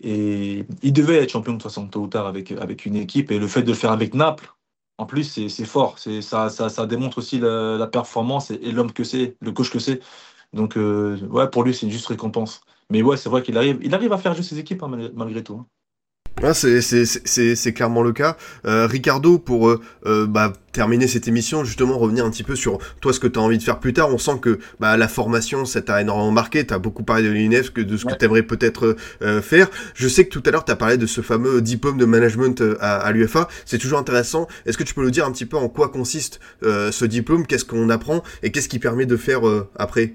[0.00, 3.30] Et il devait être champion de toute façon, tôt ou tard, avec, avec une équipe.
[3.30, 4.48] Et le fait de le faire avec Naples,
[4.98, 5.98] en plus, c'est fort.
[5.98, 10.00] Ça, ça, ça démontre aussi la, performance et, l'homme que c'est, le coach que c'est.
[10.52, 12.60] Donc, euh, ouais, pour lui, c'est une juste récompense.
[12.90, 15.42] Mais ouais, c'est vrai qu'il arrive, il arrive à faire jouer ses équipes hein, malgré
[15.42, 15.54] tout.
[15.54, 15.66] Hein.
[16.40, 18.36] Ah, c'est clairement le cas.
[18.64, 22.78] Euh, Ricardo, pour euh, euh, bah, terminer cette émission, justement revenir un petit peu sur
[23.00, 24.08] toi, ce que tu as envie de faire plus tard.
[24.10, 26.64] On sent que bah, la formation, ça t'a énormément marqué.
[26.64, 28.96] Tu as beaucoup parlé de l'UNEF, de ce que tu aimerais peut-être
[29.42, 29.68] faire.
[29.94, 32.62] Je sais que tout à l'heure, tu as parlé de ce fameux diplôme de management
[32.80, 33.48] à, à l'UFA.
[33.64, 34.46] C'est toujours intéressant.
[34.64, 37.46] Est-ce que tu peux nous dire un petit peu en quoi consiste ce diplôme?
[37.46, 38.22] Qu'est-ce qu'on apprend?
[38.44, 39.40] Et qu'est-ce qui permet de faire
[39.76, 40.14] après?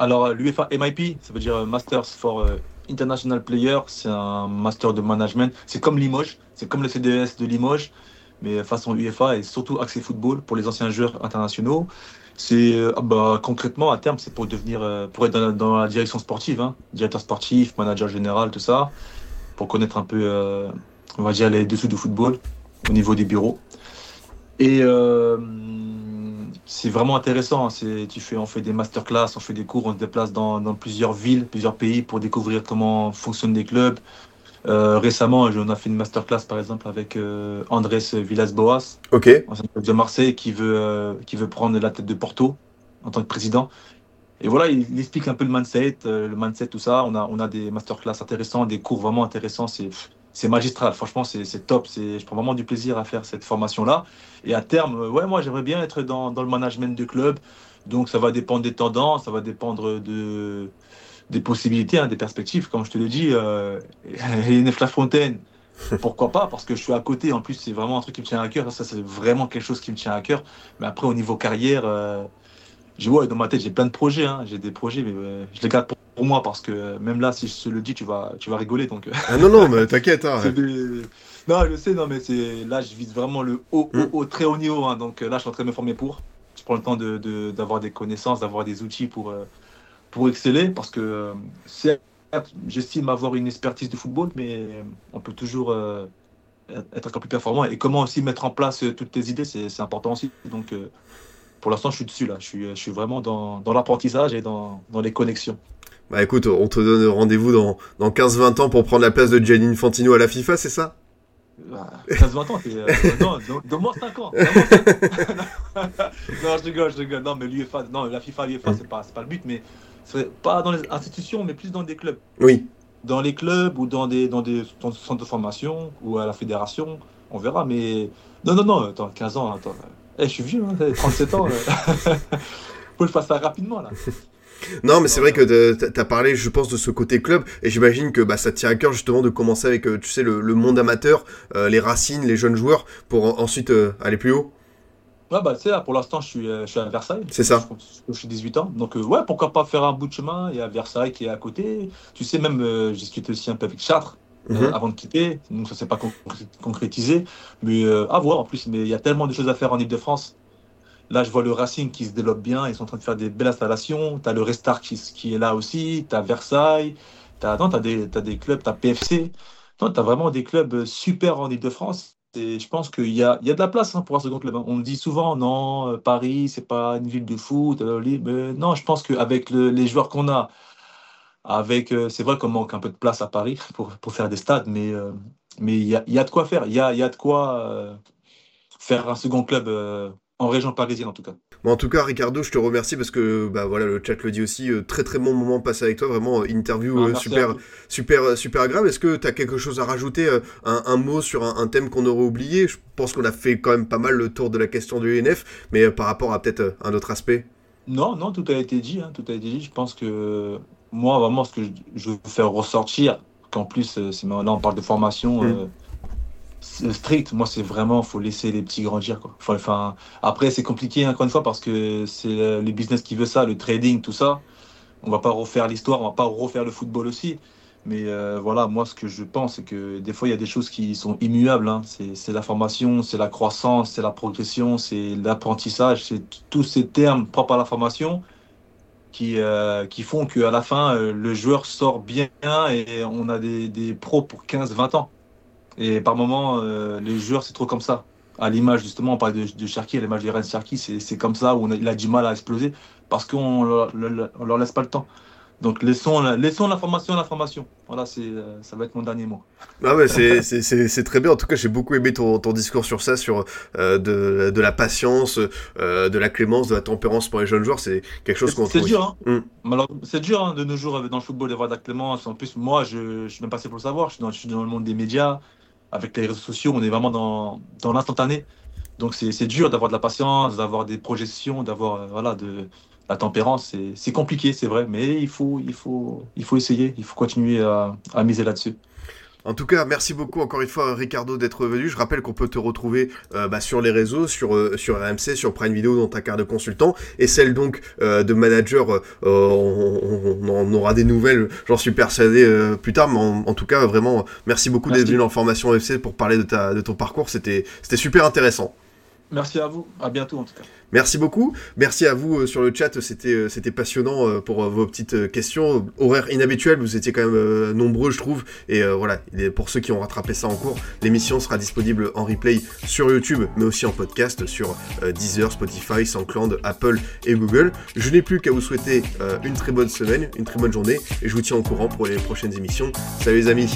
[0.00, 2.56] Alors, l'UFA MIP, ça veut dire euh, Masters for euh,
[2.90, 5.54] International Player, c'est un master de management.
[5.66, 7.92] C'est comme Limoges, c'est comme le CDS de Limoges,
[8.40, 11.86] mais façon UFA et surtout accès football pour les anciens joueurs internationaux.
[12.34, 14.80] C'est euh, ah bah, concrètement à terme, c'est pour devenir,
[15.12, 16.74] pour être dans, la direction sportive, hein.
[16.94, 18.90] directeur sportif, manager général, tout ça,
[19.56, 20.66] pour connaître un peu,
[21.18, 22.38] on va dire les dessous du football
[22.88, 23.58] au niveau des bureaux.
[24.58, 24.82] Et
[26.70, 27.68] c'est vraiment intéressant.
[27.68, 30.62] C'est, tu fais, on fait des masterclass, on fait des cours, on se déplace dans,
[30.74, 33.98] plusieurs villes, plusieurs pays pour découvrir comment fonctionnent les clubs.
[34.66, 39.46] Euh, récemment, on a fait une masterclass par exemple avec euh, Andrés Villas-Boas, okay.
[39.74, 42.54] de Marseille, qui veut, euh, qui veut prendre la tête de Porto
[43.02, 43.68] en tant que président.
[44.40, 47.02] Et voilà, il, explique un peu le mindset, le mindset, tout ça.
[47.04, 49.66] On a, on a des masterclass intéressants, des cours vraiment intéressants.
[49.66, 49.90] C'est,
[50.32, 50.92] c'est magistral.
[50.92, 51.88] Franchement, c'est top.
[51.94, 54.04] Je prends vraiment du plaisir à faire cette formation-là.
[54.44, 57.38] Et à terme, ouais, moi, j'aimerais bien être dans, dans, le management du club.
[57.86, 60.70] Donc, ça va dépendre des tendances, ça va dépendre de,
[61.30, 62.68] des possibilités, hein, des perspectives.
[62.68, 63.80] Comme je te l'ai dit, euh,
[64.80, 65.40] La Fontaine,
[66.00, 66.46] pourquoi pas?
[66.46, 67.32] Parce que je suis à côté.
[67.32, 68.70] En plus, c'est vraiment un truc qui me tient à cœur.
[68.70, 70.44] Ça, c'est vraiment quelque chose qui me tient à cœur.
[70.78, 72.24] Mais après, au niveau carrière, euh,
[72.98, 74.26] je vois dans ma tête, j'ai plein de projets.
[74.26, 74.44] Hein.
[74.46, 77.32] J'ai des projets, mais euh, je les garde pour pour moi parce que même là,
[77.32, 78.86] si je te le dis, tu vas, tu vas rigoler.
[78.86, 79.08] Donc...
[79.08, 79.12] Euh.
[79.28, 80.26] Ah non, non, mais t'inquiète.
[80.26, 80.42] Hein.
[81.48, 84.08] Non, je sais, non, mais c'est là, je vise vraiment le haut, haut, hmm.
[84.12, 84.84] haut très haut niveau.
[84.84, 84.96] Hein.
[84.96, 86.20] donc euh, là, je suis en train de me former pour.
[86.54, 89.46] Je prends le temps d'avoir de, d'avoir des connaissances, d'avoir des outils pour, euh,
[90.10, 91.32] pour exceller parce que
[92.68, 94.84] j'estime avoir une expertise de football, mais
[95.14, 95.74] on peut toujours
[96.94, 97.64] être encore plus performant.
[97.64, 100.30] Et comment aussi mettre en place toutes tes idées, c'est important aussi.
[100.44, 100.74] Donc
[101.60, 102.36] pour l'instant, je suis dessus là.
[102.38, 105.58] Je suis, je suis vraiment dans, dans l'apprentissage et dans, dans les connexions.
[106.10, 109.38] Bah écoute, on te donne rendez-vous dans, dans 15-20 ans pour prendre la place de
[109.38, 110.96] Gianni Infantino à la FIFA, c'est ça?
[111.60, 112.86] 15-20 bah, ans, euh,
[113.20, 114.32] non, donne-moi 5 ans.
[115.76, 117.22] non, je rigole, je rigole.
[117.22, 117.46] Non, mais
[117.92, 119.62] non, la FIFA, l'UEFA, c'est pas, pas le but, mais
[120.42, 122.18] pas dans les institutions, mais plus dans des clubs.
[122.40, 122.66] Oui.
[123.04, 126.98] dans les clubs ou dans des, dans des centres de formation ou à la fédération,
[127.30, 127.64] on verra.
[127.64, 128.10] Mais
[128.44, 129.76] non, non, non, attends, 15 ans, attends.
[130.20, 131.46] Eh, je suis vieux, hein, 37 ans.
[132.98, 133.90] Faut que je fasse ça rapidement, là.
[134.82, 137.70] Non, mais c'est vrai que tu as parlé, je pense, de ce côté club, et
[137.70, 140.54] j'imagine que bah, ça tient à cœur justement de commencer avec, euh, tu sais, le,
[140.54, 141.24] monde amateur,
[141.56, 144.52] euh, les racines, les jeunes joueurs, pour ensuite euh, aller plus haut.
[145.30, 147.22] Ouais, bah, tu sais, pour l'instant, je suis, je suis à Versailles.
[147.30, 147.66] C'est ça.
[148.08, 148.72] Je, suis 18 ans.
[148.76, 151.28] Donc, ouais, pourquoi pas faire un bout de chemin Il y a Versailles qui est
[151.28, 151.88] à côté.
[152.14, 152.60] Tu sais, même,
[152.92, 154.18] j'ai discuté aussi un peu avec Chartres.
[154.50, 154.74] Mhm.
[154.74, 155.98] avant de quitter, donc ça s'est pas
[156.60, 157.24] concrétisé,
[157.62, 158.66] mais à voir en plus.
[158.66, 160.36] Mais il y a tellement de choses à faire en Ile-de-France
[161.10, 162.68] Là, je vois le Racing qui se développe bien.
[162.68, 164.20] Ils sont en train de faire des belles installations.
[164.20, 166.06] Tu as le Restart qui, qui, est là aussi.
[166.08, 166.94] Tu as Versailles.
[167.40, 168.62] Tu as, as, des, clubs.
[168.62, 169.32] Tu as PFC.
[169.78, 172.16] Tu as vraiment des clubs super en Ile-de-France.
[172.34, 174.38] Et je pense qu'il y a, y a de la place hein, pour un second
[174.38, 174.54] club.
[174.54, 174.64] Hein.
[174.68, 177.80] On me dit souvent, non, euh, Paris, c'est pas une ville de foot.
[177.82, 180.48] Euh, mais non, je pense qu'avec les joueurs qu'on a,
[181.44, 184.28] avec, euh, c'est vrai qu'on manque un peu de place à Paris pour, pour faire
[184.28, 184.92] des stades, mais
[185.60, 186.66] mais il y a, y a, de quoi faire.
[186.66, 187.98] Il y a, y a de quoi
[188.78, 189.68] faire un second club
[190.40, 191.34] en région parisienne en tout cas.
[191.62, 194.30] Bon, en tout cas, Ricardo, je te remercie parce que bah voilà, le chat le
[194.30, 194.70] dit aussi.
[194.70, 197.54] Euh, très très bon moment passé avec toi, vraiment euh, interview ah, euh, super
[197.88, 198.88] super super agréable.
[198.88, 200.28] Est-ce que tu as quelque chose à rajouter,
[200.64, 202.66] un, mot sur un, thème qu'on aurait oublié?
[202.66, 205.20] Je pense qu'on a fait quand même pas mal le tour de la question du
[205.20, 207.44] UNF, mais par rapport à peut-être un autre aspect.
[207.86, 209.00] Non, non, tout a été dit.
[209.00, 209.60] Hein, tout a été dit.
[209.60, 210.58] Je pense que
[210.92, 211.62] moi, vraiment, ce que
[211.94, 213.20] je veux faire ressortir,
[213.50, 215.42] qu'en plus, là, on parle de formation.
[215.42, 215.70] Mm
[216.60, 217.32] strict.
[217.32, 219.20] Moi, c'est vraiment, faut laisser les petits grandir.
[219.20, 219.34] Quoi.
[219.48, 223.44] Enfin, après, c'est compliqué encore une fois parce que c'est le business qui veut ça,
[223.44, 224.40] le trading, tout ça.
[225.02, 227.38] On va pas refaire l'histoire, on va pas refaire le football aussi.
[227.86, 230.36] Mais euh, voilà, moi, ce que je pense, c'est que des fois, il y a
[230.36, 231.68] des choses qui sont immuables.
[231.68, 231.80] Hein.
[232.14, 237.26] C'est la formation, c'est la croissance, c'est la progression, c'est l'apprentissage, c'est tous ces termes
[237.26, 238.22] propres à la formation
[239.10, 242.28] qui, euh, qui font qu'à la fin, euh, le joueur sort bien
[242.70, 245.14] et on a des, des pros pour 15-20 ans.
[245.76, 248.08] Et par moments, euh, les joueurs, c'est trop comme ça.
[248.38, 251.34] À l'image, justement, on parle de, de Cherki, à l'image de Ren Cherki, c'est comme
[251.34, 252.72] ça où on a, il a du mal à exploser
[253.08, 255.08] parce qu'on leur, leur laisse pas le temps.
[255.60, 257.66] Donc laissons, laissons l'information l'information.
[257.86, 259.42] Voilà, c'est, euh, ça va être mon dernier mot.
[259.84, 260.08] Ah ouais,
[260.42, 261.32] c'est très bien.
[261.32, 263.44] En tout cas, j'ai beaucoup aimé ton, ton, discours sur ça, sur
[263.76, 267.80] euh, de, de, la patience, de la clémence, de la tempérance pour les jeunes joueurs.
[267.80, 268.66] C'est quelque chose qu'on.
[268.66, 269.42] C'est dur, hein.
[269.64, 269.84] Mm.
[270.02, 272.26] C'est dur hein, de nos jours dans le football d'avoir de la clémence.
[272.26, 274.08] En plus, moi, je, je suis même passé pour le savoir.
[274.08, 275.40] Je suis dans, je suis dans le monde des médias
[275.92, 278.44] avec les réseaux sociaux, on est vraiment dans, dans l'instantané.
[278.98, 282.68] Donc c'est dur d'avoir de la patience, d'avoir des projections, d'avoir euh, voilà, de
[283.10, 283.74] la tempérance.
[283.96, 287.60] C'est compliqué, c'est vrai, mais il faut, il, faut, il faut essayer, il faut continuer
[287.60, 288.76] à, à miser là-dessus.
[289.44, 291.88] En tout cas, merci beaucoup encore une fois Ricardo d'être venu.
[291.88, 295.34] Je rappelle qu'on peut te retrouver euh, bah, sur les réseaux, sur euh, sur RMC,
[295.34, 299.00] sur Prime Video dans ta carte de consultant et celle donc euh, de manager.
[299.22, 302.46] On, on, aura des nouvelles, j'en suis persuadé
[302.82, 303.08] plus tard.
[303.08, 306.42] Mais en, tout cas, vraiment, merci beaucoup d'être venu en formation FC pour parler de
[306.42, 307.30] ta de ton parcours.
[307.30, 307.64] C'était
[307.96, 308.74] super intéressant.
[309.32, 309.86] Merci à vous.
[310.00, 310.62] À bientôt en tout cas.
[310.92, 311.54] Merci beaucoup.
[311.76, 313.00] Merci à vous euh, sur le chat.
[313.00, 315.86] C'était euh, passionnant euh, pour vos petites questions.
[315.98, 316.78] Horaire inhabituel.
[316.80, 318.44] Vous étiez quand même nombreux, je trouve.
[318.68, 319.20] Et voilà.
[319.54, 323.44] Pour ceux qui ont rattrapé ça en cours, l'émission sera disponible en replay sur YouTube,
[323.56, 327.72] mais aussi en podcast sur Deezer, Spotify, SoundCloud, Apple et Google.
[327.96, 329.02] Je n'ai plus qu'à vous souhaiter
[329.44, 332.06] une très bonne semaine, une très bonne journée, et je vous tiens au courant pour
[332.06, 332.92] les prochaines émissions.
[333.20, 333.70] Salut les amis.